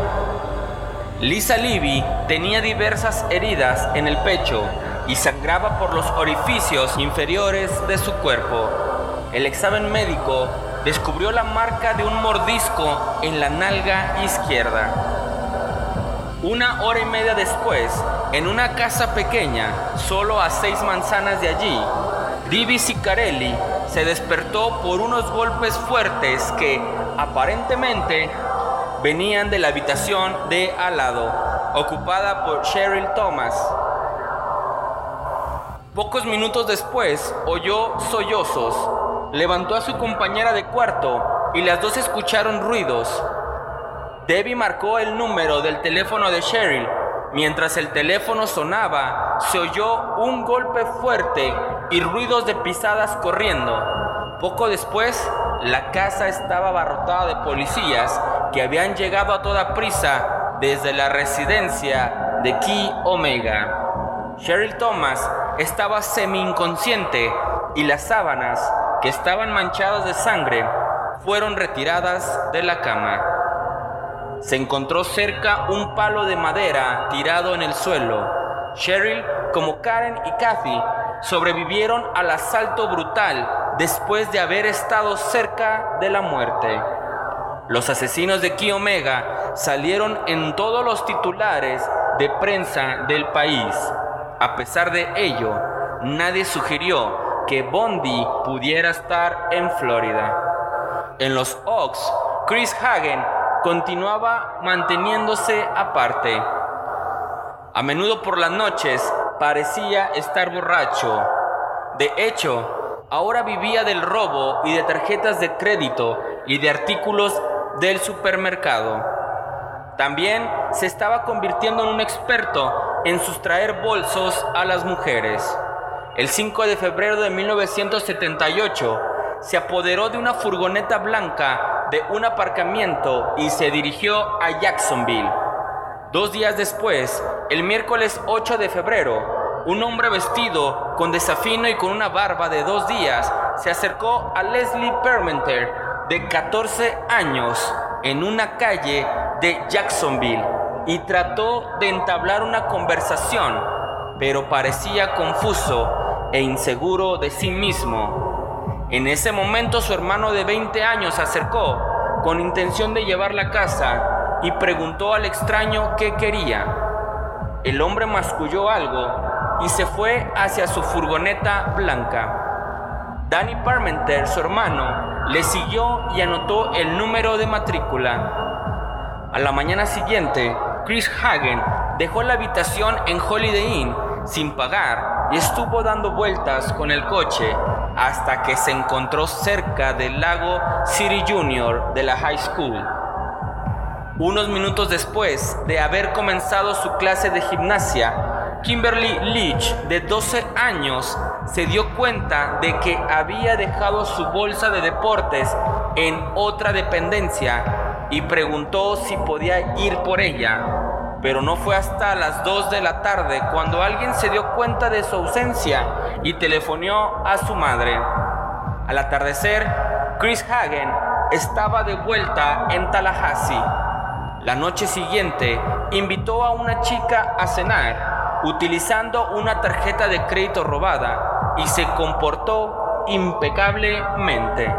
Lisa 1.20 1.56
Levy 1.56 2.04
tenía 2.26 2.60
diversas 2.60 3.24
heridas 3.30 3.88
en 3.94 4.08
el 4.08 4.16
pecho 4.18 4.64
y 5.06 5.14
sangraba 5.14 5.78
por 5.78 5.94
los 5.94 6.06
orificios 6.10 6.98
inferiores 6.98 7.70
de 7.86 7.98
su 7.98 8.12
cuerpo. 8.14 8.68
El 9.32 9.46
examen 9.46 9.92
médico 9.92 10.48
descubrió 10.84 11.32
la 11.32 11.44
marca 11.44 11.94
de 11.94 12.04
un 12.04 12.22
mordisco 12.22 13.18
en 13.22 13.40
la 13.40 13.48
nalga 13.48 14.22
izquierda. 14.22 14.92
Una 16.42 16.82
hora 16.82 17.00
y 17.00 17.06
media 17.06 17.34
después, 17.34 17.90
en 18.32 18.46
una 18.46 18.74
casa 18.74 19.14
pequeña, 19.14 19.72
solo 19.96 20.40
a 20.40 20.50
seis 20.50 20.82
manzanas 20.82 21.40
de 21.40 21.48
allí, 21.48 21.80
Divi 22.50 22.78
Sicarelli 22.78 23.54
se 23.88 24.04
despertó 24.04 24.82
por 24.82 25.00
unos 25.00 25.30
golpes 25.30 25.74
fuertes 25.88 26.52
que, 26.58 26.82
aparentemente, 27.16 28.30
venían 29.02 29.48
de 29.48 29.58
la 29.58 29.68
habitación 29.68 30.36
de 30.50 30.74
al 30.78 30.98
lado, 30.98 31.32
ocupada 31.74 32.44
por 32.44 32.60
Cheryl 32.62 33.08
Thomas. 33.14 33.54
Pocos 35.94 36.26
minutos 36.26 36.66
después 36.66 37.34
oyó 37.46 37.98
sollozos, 38.10 38.74
levantó 39.34 39.74
a 39.74 39.80
su 39.80 39.98
compañera 39.98 40.52
de 40.52 40.64
cuarto 40.66 41.50
y 41.54 41.62
las 41.62 41.80
dos 41.80 41.96
escucharon 41.96 42.60
ruidos. 42.62 43.22
Debbie 44.28 44.54
marcó 44.54 45.00
el 45.00 45.18
número 45.18 45.60
del 45.60 45.80
teléfono 45.82 46.30
de 46.30 46.40
Cheryl. 46.40 46.88
Mientras 47.32 47.76
el 47.76 47.88
teléfono 47.88 48.46
sonaba, 48.46 49.38
se 49.50 49.58
oyó 49.58 50.14
un 50.18 50.44
golpe 50.44 50.86
fuerte 51.00 51.52
y 51.90 52.00
ruidos 52.00 52.46
de 52.46 52.54
pisadas 52.54 53.16
corriendo. 53.16 54.36
Poco 54.38 54.68
después, 54.68 55.28
la 55.62 55.90
casa 55.90 56.28
estaba 56.28 56.68
abarrotada 56.68 57.26
de 57.26 57.36
policías 57.44 58.20
que 58.52 58.62
habían 58.62 58.94
llegado 58.94 59.32
a 59.34 59.42
toda 59.42 59.74
prisa 59.74 60.58
desde 60.60 60.92
la 60.92 61.08
residencia 61.08 62.38
de 62.44 62.56
Key 62.60 62.94
Omega. 63.02 64.36
Cheryl 64.36 64.78
Thomas 64.78 65.28
estaba 65.58 66.02
semi-inconsciente 66.02 67.32
y 67.74 67.82
las 67.82 68.02
sábanas, 68.06 68.60
estaban 69.08 69.52
manchadas 69.52 70.04
de 70.04 70.14
sangre, 70.14 70.64
fueron 71.24 71.56
retiradas 71.56 72.52
de 72.52 72.62
la 72.62 72.80
cama. 72.80 73.20
Se 74.40 74.56
encontró 74.56 75.04
cerca 75.04 75.66
un 75.70 75.94
palo 75.94 76.26
de 76.26 76.36
madera 76.36 77.08
tirado 77.10 77.54
en 77.54 77.62
el 77.62 77.72
suelo. 77.74 78.30
Cheryl, 78.74 79.24
como 79.52 79.80
Karen 79.80 80.20
y 80.26 80.30
Kathy, 80.32 80.82
sobrevivieron 81.22 82.04
al 82.14 82.30
asalto 82.30 82.88
brutal 82.88 83.48
después 83.78 84.30
de 84.32 84.40
haber 84.40 84.66
estado 84.66 85.16
cerca 85.16 85.96
de 86.00 86.10
la 86.10 86.20
muerte. 86.20 86.80
Los 87.68 87.88
asesinos 87.88 88.42
de 88.42 88.54
Ki 88.56 88.72
Omega 88.72 89.52
salieron 89.54 90.18
en 90.26 90.54
todos 90.54 90.84
los 90.84 91.06
titulares 91.06 91.82
de 92.18 92.28
prensa 92.28 93.04
del 93.08 93.26
país. 93.28 93.74
A 94.38 94.56
pesar 94.56 94.92
de 94.92 95.08
ello, 95.16 95.58
nadie 96.02 96.44
sugirió 96.44 97.23
que 97.46 97.62
Bondi 97.62 98.26
pudiera 98.44 98.90
estar 98.90 99.48
en 99.50 99.70
Florida. 99.72 101.16
En 101.18 101.34
los 101.34 101.58
Oaks, 101.64 102.12
Chris 102.46 102.74
Hagen 102.82 103.24
continuaba 103.62 104.60
manteniéndose 104.62 105.66
aparte. 105.74 106.42
A 107.74 107.82
menudo 107.82 108.22
por 108.22 108.38
las 108.38 108.50
noches 108.50 109.02
parecía 109.38 110.06
estar 110.14 110.52
borracho. 110.52 111.22
De 111.98 112.12
hecho, 112.16 113.06
ahora 113.10 113.42
vivía 113.42 113.84
del 113.84 114.02
robo 114.02 114.60
y 114.64 114.74
de 114.74 114.82
tarjetas 114.82 115.40
de 115.40 115.56
crédito 115.56 116.18
y 116.46 116.58
de 116.58 116.70
artículos 116.70 117.40
del 117.80 118.00
supermercado. 118.00 119.04
También 119.96 120.48
se 120.72 120.86
estaba 120.86 121.22
convirtiendo 121.22 121.84
en 121.84 121.90
un 121.90 122.00
experto 122.00 123.02
en 123.04 123.20
sustraer 123.20 123.82
bolsos 123.82 124.44
a 124.54 124.64
las 124.64 124.84
mujeres. 124.84 125.58
El 126.16 126.28
5 126.28 126.66
de 126.68 126.76
febrero 126.76 127.20
de 127.20 127.30
1978 127.30 129.00
se 129.40 129.56
apoderó 129.56 130.10
de 130.10 130.18
una 130.18 130.34
furgoneta 130.34 130.98
blanca 130.98 131.88
de 131.90 132.02
un 132.10 132.24
aparcamiento 132.24 133.34
y 133.36 133.50
se 133.50 133.72
dirigió 133.72 134.40
a 134.40 134.60
Jacksonville. 134.60 135.28
Dos 136.12 136.30
días 136.30 136.56
después, 136.56 137.20
el 137.50 137.64
miércoles 137.64 138.20
8 138.26 138.58
de 138.58 138.68
febrero, 138.68 139.64
un 139.66 139.82
hombre 139.82 140.08
vestido 140.08 140.94
con 140.96 141.10
desafino 141.10 141.66
y 141.68 141.74
con 141.74 141.90
una 141.90 142.10
barba 142.10 142.48
de 142.48 142.62
dos 142.62 142.86
días 142.86 143.32
se 143.56 143.70
acercó 143.70 144.32
a 144.36 144.44
Leslie 144.44 144.94
Permenter, 145.02 145.74
de 146.08 146.28
14 146.28 146.96
años, 147.08 147.74
en 148.04 148.22
una 148.22 148.56
calle 148.56 149.04
de 149.40 149.64
Jacksonville 149.68 150.44
y 150.86 151.00
trató 151.00 151.76
de 151.80 151.88
entablar 151.88 152.44
una 152.44 152.66
conversación, 152.66 153.73
pero 154.18 154.48
parecía 154.48 155.14
confuso 155.14 155.90
e 156.32 156.40
inseguro 156.40 157.18
de 157.18 157.30
sí 157.30 157.50
mismo. 157.50 158.86
En 158.90 159.06
ese 159.06 159.32
momento 159.32 159.80
su 159.80 159.92
hermano 159.92 160.32
de 160.32 160.44
20 160.44 160.82
años 160.84 161.14
se 161.14 161.22
acercó 161.22 161.80
con 162.22 162.40
intención 162.40 162.94
de 162.94 163.04
llevarla 163.04 163.42
a 163.42 163.50
casa 163.50 164.40
y 164.42 164.52
preguntó 164.52 165.14
al 165.14 165.24
extraño 165.24 165.96
qué 165.96 166.14
quería. 166.14 166.66
El 167.64 167.80
hombre 167.80 168.06
masculló 168.06 168.68
algo 168.70 169.06
y 169.60 169.68
se 169.68 169.86
fue 169.86 170.30
hacia 170.36 170.66
su 170.66 170.82
furgoneta 170.82 171.74
blanca. 171.76 173.24
Danny 173.28 173.56
Parmenter, 173.56 174.26
su 174.28 174.40
hermano, 174.40 175.28
le 175.28 175.42
siguió 175.42 176.08
y 176.14 176.20
anotó 176.20 176.74
el 176.74 176.98
número 176.98 177.38
de 177.38 177.46
matrícula. 177.46 179.30
A 179.32 179.38
la 179.38 179.50
mañana 179.50 179.86
siguiente, 179.86 180.54
Chris 180.84 181.10
Hagen 181.22 181.60
dejó 181.98 182.22
la 182.22 182.34
habitación 182.34 182.96
en 183.06 183.18
Holiday 183.20 183.80
Inn 183.80 183.94
sin 184.26 184.52
pagar 184.52 185.28
y 185.32 185.36
estuvo 185.36 185.82
dando 185.82 186.12
vueltas 186.12 186.72
con 186.74 186.90
el 186.90 187.04
coche 187.06 187.54
hasta 187.96 188.42
que 188.42 188.56
se 188.56 188.70
encontró 188.70 189.26
cerca 189.26 189.92
del 189.92 190.20
lago 190.20 190.60
City 190.86 191.22
Junior 191.28 191.94
de 191.94 192.02
la 192.02 192.16
high 192.16 192.38
school. 192.38 192.84
Unos 194.18 194.48
minutos 194.48 194.90
después 194.90 195.58
de 195.66 195.80
haber 195.80 196.12
comenzado 196.12 196.74
su 196.74 196.92
clase 196.98 197.30
de 197.30 197.40
gimnasia, 197.40 198.60
Kimberly 198.62 199.18
Leach, 199.32 199.74
de 199.88 200.00
12 200.00 200.44
años, 200.56 201.18
se 201.46 201.66
dio 201.66 201.94
cuenta 201.96 202.58
de 202.62 202.78
que 202.80 202.96
había 202.96 203.56
dejado 203.56 204.06
su 204.06 204.24
bolsa 204.26 204.70
de 204.70 204.80
deportes 204.80 205.54
en 205.96 206.18
otra 206.34 206.72
dependencia 206.72 208.06
y 208.10 208.22
preguntó 208.22 208.96
si 208.96 209.16
podía 209.16 209.76
ir 209.78 209.96
por 209.98 210.20
ella. 210.20 210.73
Pero 211.24 211.40
no 211.40 211.56
fue 211.56 211.74
hasta 211.74 212.14
las 212.14 212.44
2 212.44 212.68
de 212.68 212.82
la 212.82 213.00
tarde 213.00 213.40
cuando 213.50 213.82
alguien 213.82 214.12
se 214.12 214.28
dio 214.28 214.54
cuenta 214.56 214.90
de 214.90 215.02
su 215.02 215.16
ausencia 215.16 216.20
y 216.22 216.34
telefonó 216.34 217.24
a 217.24 217.38
su 217.38 217.54
madre. 217.54 217.98
Al 218.86 218.98
atardecer, 218.98 219.66
Chris 220.20 220.44
Hagen 220.50 220.92
estaba 221.30 221.82
de 221.82 221.94
vuelta 221.94 222.66
en 222.68 222.90
Tallahassee. 222.90 223.64
La 224.42 224.54
noche 224.54 224.86
siguiente, 224.86 225.58
invitó 225.92 226.44
a 226.44 226.50
una 226.50 226.82
chica 226.82 227.36
a 227.38 227.46
cenar 227.46 228.42
utilizando 228.44 229.30
una 229.30 229.62
tarjeta 229.62 230.08
de 230.08 230.26
crédito 230.26 230.62
robada 230.62 231.54
y 231.56 231.66
se 231.66 231.86
comportó 231.94 233.06
impecablemente. 233.08 234.70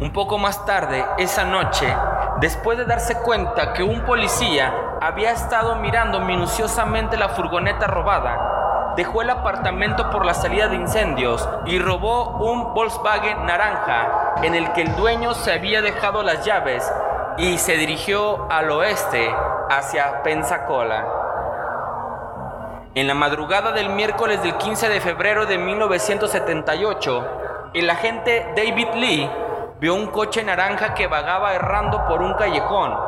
Un 0.00 0.10
poco 0.10 0.38
más 0.38 0.64
tarde, 0.64 1.04
esa 1.18 1.44
noche, 1.44 1.94
después 2.40 2.78
de 2.78 2.86
darse 2.86 3.20
cuenta 3.20 3.74
que 3.74 3.82
un 3.82 4.00
policía 4.06 4.72
había 5.04 5.32
estado 5.32 5.76
mirando 5.76 6.20
minuciosamente 6.20 7.18
la 7.18 7.28
furgoneta 7.28 7.86
robada, 7.86 8.94
dejó 8.96 9.20
el 9.20 9.28
apartamento 9.28 10.10
por 10.10 10.24
la 10.24 10.32
salida 10.32 10.68
de 10.68 10.76
incendios 10.76 11.46
y 11.66 11.78
robó 11.78 12.38
un 12.38 12.72
Volkswagen 12.72 13.44
naranja 13.44 14.36
en 14.42 14.54
el 14.54 14.72
que 14.72 14.80
el 14.80 14.96
dueño 14.96 15.34
se 15.34 15.52
había 15.52 15.82
dejado 15.82 16.22
las 16.22 16.46
llaves 16.46 16.90
y 17.36 17.58
se 17.58 17.76
dirigió 17.76 18.50
al 18.50 18.70
oeste 18.70 19.30
hacia 19.68 20.22
Pensacola. 20.22 21.04
En 22.94 23.06
la 23.06 23.14
madrugada 23.14 23.72
del 23.72 23.90
miércoles 23.90 24.42
del 24.42 24.56
15 24.56 24.88
de 24.88 25.02
febrero 25.02 25.44
de 25.44 25.58
1978, 25.58 27.70
el 27.74 27.90
agente 27.90 28.54
David 28.56 28.88
Lee 28.94 29.30
vio 29.80 29.96
un 29.96 30.06
coche 30.06 30.42
naranja 30.44 30.94
que 30.94 31.08
vagaba 31.08 31.52
errando 31.52 32.06
por 32.06 32.22
un 32.22 32.32
callejón. 32.34 33.03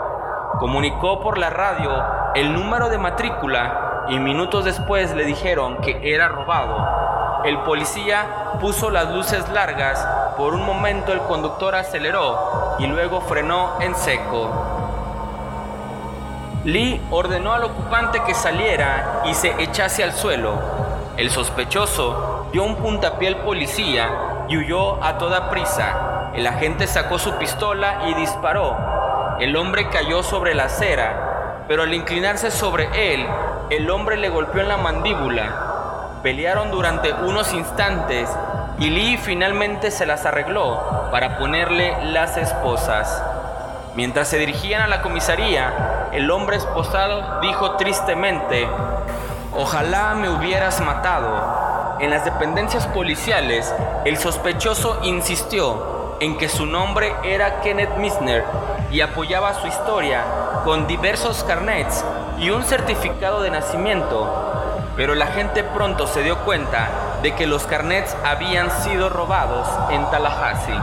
Comunicó 0.58 1.20
por 1.20 1.36
la 1.36 1.50
radio 1.50 1.90
el 2.34 2.54
número 2.54 2.88
de 2.88 2.96
matrícula 2.96 4.04
y 4.08 4.18
minutos 4.18 4.64
después 4.64 5.14
le 5.14 5.24
dijeron 5.24 5.76
que 5.78 6.14
era 6.14 6.28
robado. 6.28 7.42
El 7.44 7.58
policía 7.58 8.56
puso 8.60 8.90
las 8.90 9.10
luces 9.10 9.46
largas, 9.50 10.06
por 10.36 10.54
un 10.54 10.64
momento 10.64 11.12
el 11.12 11.20
conductor 11.20 11.74
aceleró 11.74 12.76
y 12.78 12.86
luego 12.86 13.20
frenó 13.20 13.72
en 13.80 13.94
seco. 13.94 14.50
Lee 16.64 17.00
ordenó 17.10 17.52
al 17.52 17.64
ocupante 17.64 18.22
que 18.24 18.34
saliera 18.34 19.22
y 19.26 19.34
se 19.34 19.54
echase 19.62 20.02
al 20.02 20.12
suelo. 20.12 20.54
El 21.18 21.30
sospechoso 21.30 22.46
dio 22.50 22.64
un 22.64 22.76
puntapié 22.76 23.28
al 23.28 23.36
policía 23.42 24.46
y 24.48 24.56
huyó 24.56 25.04
a 25.04 25.18
toda 25.18 25.50
prisa. 25.50 26.30
El 26.34 26.46
agente 26.46 26.86
sacó 26.86 27.18
su 27.18 27.34
pistola 27.34 28.02
y 28.08 28.14
disparó. 28.14 28.95
El 29.38 29.54
hombre 29.54 29.90
cayó 29.90 30.22
sobre 30.22 30.54
la 30.54 30.64
acera, 30.64 31.64
pero 31.68 31.82
al 31.82 31.92
inclinarse 31.92 32.50
sobre 32.50 33.12
él, 33.12 33.26
el 33.68 33.90
hombre 33.90 34.16
le 34.16 34.30
golpeó 34.30 34.62
en 34.62 34.68
la 34.68 34.78
mandíbula. 34.78 36.20
Pelearon 36.22 36.70
durante 36.70 37.12
unos 37.12 37.52
instantes 37.52 38.30
y 38.78 38.88
Lee 38.88 39.18
finalmente 39.18 39.90
se 39.90 40.06
las 40.06 40.24
arregló 40.24 41.08
para 41.10 41.36
ponerle 41.36 41.94
las 42.12 42.38
esposas. 42.38 43.22
Mientras 43.94 44.28
se 44.28 44.38
dirigían 44.38 44.80
a 44.80 44.86
la 44.86 45.02
comisaría, 45.02 46.08
el 46.12 46.30
hombre 46.30 46.56
esposado 46.56 47.40
dijo 47.42 47.72
tristemente, 47.72 48.66
Ojalá 49.54 50.14
me 50.14 50.30
hubieras 50.30 50.80
matado. 50.80 51.98
En 52.00 52.08
las 52.08 52.24
dependencias 52.24 52.86
policiales, 52.86 53.74
el 54.06 54.16
sospechoso 54.16 55.00
insistió 55.02 56.16
en 56.20 56.38
que 56.38 56.48
su 56.48 56.64
nombre 56.64 57.14
era 57.22 57.60
Kenneth 57.60 57.96
Misner 57.98 58.44
y 58.90 59.00
apoyaba 59.00 59.54
su 59.54 59.66
historia 59.66 60.22
con 60.64 60.86
diversos 60.86 61.44
carnets 61.44 62.04
y 62.38 62.50
un 62.50 62.64
certificado 62.64 63.42
de 63.42 63.50
nacimiento. 63.50 64.30
Pero 64.96 65.14
la 65.14 65.26
gente 65.26 65.62
pronto 65.62 66.06
se 66.06 66.22
dio 66.22 66.38
cuenta 66.38 66.88
de 67.22 67.34
que 67.34 67.46
los 67.46 67.64
carnets 67.66 68.16
habían 68.24 68.70
sido 68.70 69.08
robados 69.08 69.68
en 69.90 70.04
Tallahassee. 70.10 70.80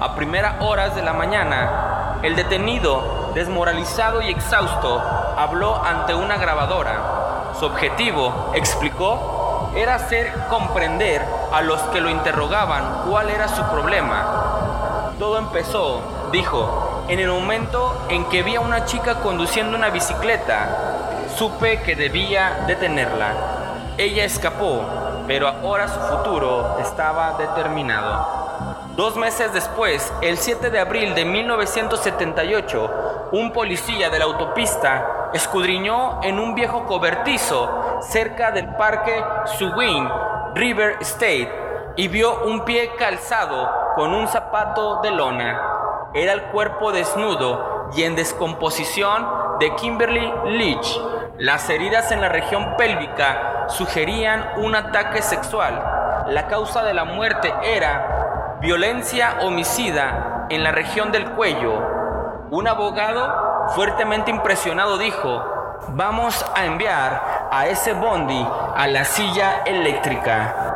A 0.00 0.14
primeras 0.14 0.54
horas 0.60 0.94
de 0.94 1.02
la 1.02 1.12
mañana, 1.12 2.18
el 2.22 2.36
detenido, 2.36 3.32
desmoralizado 3.34 4.22
y 4.22 4.28
exhausto, 4.28 5.02
habló 5.36 5.82
ante 5.84 6.14
una 6.14 6.36
grabadora 6.36 7.18
su 7.58 7.66
objetivo, 7.66 8.52
explicó, 8.54 9.72
era 9.74 9.96
hacer 9.96 10.32
comprender 10.48 11.24
a 11.52 11.60
los 11.62 11.80
que 11.88 12.00
lo 12.00 12.08
interrogaban 12.08 13.02
cuál 13.08 13.30
era 13.30 13.48
su 13.48 13.62
problema. 13.64 15.14
Todo 15.18 15.38
empezó, 15.38 16.00
dijo, 16.30 17.04
en 17.08 17.20
el 17.20 17.28
momento 17.28 18.06
en 18.08 18.28
que 18.28 18.42
vi 18.42 18.56
a 18.56 18.60
una 18.60 18.84
chica 18.84 19.20
conduciendo 19.20 19.76
una 19.76 19.90
bicicleta. 19.90 21.26
Supe 21.36 21.82
que 21.82 21.96
debía 21.96 22.64
detenerla. 22.66 23.32
Ella 23.96 24.24
escapó, 24.24 24.84
pero 25.26 25.48
ahora 25.48 25.88
su 25.88 26.00
futuro 26.00 26.78
estaba 26.80 27.36
determinado. 27.38 28.48
Dos 28.94 29.16
meses 29.16 29.52
después, 29.52 30.12
el 30.20 30.38
7 30.38 30.70
de 30.70 30.80
abril 30.80 31.14
de 31.14 31.24
1978, 31.24 33.28
un 33.32 33.52
policía 33.52 34.10
de 34.10 34.18
la 34.18 34.24
autopista 34.24 35.30
escudriñó 35.32 36.20
en 36.22 36.38
un 36.38 36.54
viejo 36.54 36.86
cobertizo 36.86 38.00
cerca 38.02 38.50
del 38.50 38.74
parque 38.74 39.22
Seguin 39.58 40.08
River 40.54 40.96
State 41.00 41.92
y 41.96 42.08
vio 42.08 42.44
un 42.44 42.64
pie 42.64 42.92
calzado 42.96 43.70
con 43.94 44.14
un 44.14 44.26
zapato 44.28 45.00
de 45.02 45.10
lona. 45.10 45.77
Era 46.14 46.32
el 46.32 46.42
cuerpo 46.44 46.90
desnudo 46.90 47.90
y 47.94 48.04
en 48.04 48.16
descomposición 48.16 49.26
de 49.60 49.74
Kimberly 49.74 50.32
Leach. 50.46 51.00
Las 51.38 51.68
heridas 51.68 52.10
en 52.12 52.20
la 52.22 52.30
región 52.30 52.76
pélvica 52.78 53.66
sugerían 53.68 54.52
un 54.56 54.74
ataque 54.74 55.20
sexual. 55.20 56.24
La 56.28 56.46
causa 56.48 56.82
de 56.82 56.94
la 56.94 57.04
muerte 57.04 57.52
era 57.62 58.56
violencia 58.60 59.36
homicida 59.42 60.46
en 60.48 60.64
la 60.64 60.72
región 60.72 61.12
del 61.12 61.30
cuello. 61.32 61.74
Un 62.50 62.66
abogado 62.66 63.68
fuertemente 63.74 64.30
impresionado 64.30 64.96
dijo, 64.96 65.44
vamos 65.88 66.44
a 66.56 66.64
enviar 66.64 67.48
a 67.52 67.66
ese 67.66 67.92
Bondi 67.92 68.46
a 68.74 68.86
la 68.86 69.04
silla 69.04 69.62
eléctrica. 69.66 70.74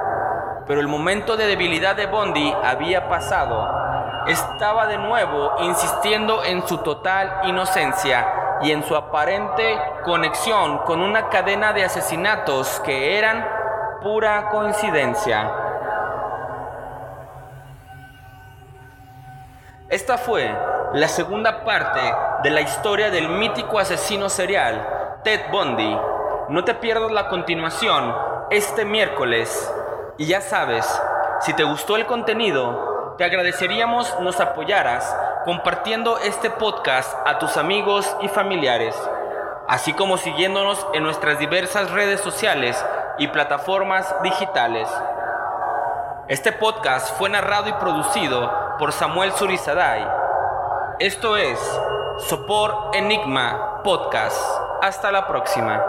Pero 0.66 0.80
el 0.80 0.88
momento 0.88 1.36
de 1.38 1.46
debilidad 1.46 1.96
de 1.96 2.06
Bondi 2.06 2.54
había 2.62 3.08
pasado. 3.08 3.81
Estaba 4.26 4.86
de 4.86 4.98
nuevo 4.98 5.54
insistiendo 5.60 6.44
en 6.44 6.66
su 6.66 6.78
total 6.78 7.40
inocencia 7.44 8.58
y 8.62 8.70
en 8.70 8.84
su 8.84 8.94
aparente 8.94 9.80
conexión 10.04 10.78
con 10.78 11.00
una 11.00 11.28
cadena 11.28 11.72
de 11.72 11.84
asesinatos 11.84 12.80
que 12.80 13.18
eran 13.18 13.44
pura 14.00 14.48
coincidencia. 14.50 15.50
Esta 19.88 20.16
fue 20.16 20.54
la 20.94 21.08
segunda 21.08 21.64
parte 21.64 22.00
de 22.44 22.50
la 22.50 22.60
historia 22.60 23.10
del 23.10 23.28
mítico 23.28 23.78
asesino 23.78 24.28
serial 24.28 25.20
Ted 25.24 25.50
Bundy. 25.50 25.98
No 26.48 26.64
te 26.64 26.74
pierdas 26.74 27.10
la 27.10 27.28
continuación 27.28 28.14
este 28.50 28.84
miércoles. 28.84 29.74
Y 30.16 30.26
ya 30.26 30.40
sabes, 30.40 30.86
si 31.40 31.54
te 31.54 31.64
gustó 31.64 31.96
el 31.96 32.06
contenido, 32.06 32.91
te 33.22 33.26
agradeceríamos 33.26 34.18
nos 34.18 34.40
apoyaras 34.40 35.16
compartiendo 35.44 36.18
este 36.18 36.50
podcast 36.50 37.16
a 37.24 37.38
tus 37.38 37.56
amigos 37.56 38.16
y 38.20 38.26
familiares, 38.26 38.96
así 39.68 39.92
como 39.92 40.16
siguiéndonos 40.16 40.84
en 40.92 41.04
nuestras 41.04 41.38
diversas 41.38 41.92
redes 41.92 42.20
sociales 42.20 42.84
y 43.18 43.28
plataformas 43.28 44.12
digitales. 44.24 44.88
Este 46.26 46.50
podcast 46.50 47.16
fue 47.16 47.30
narrado 47.30 47.68
y 47.68 47.72
producido 47.74 48.76
por 48.80 48.90
Samuel 48.90 49.30
Surizaday. 49.30 50.04
Esto 50.98 51.36
es 51.36 51.60
Sopor 52.26 52.90
Enigma 52.92 53.84
Podcast. 53.84 54.36
Hasta 54.82 55.12
la 55.12 55.28
próxima. 55.28 55.80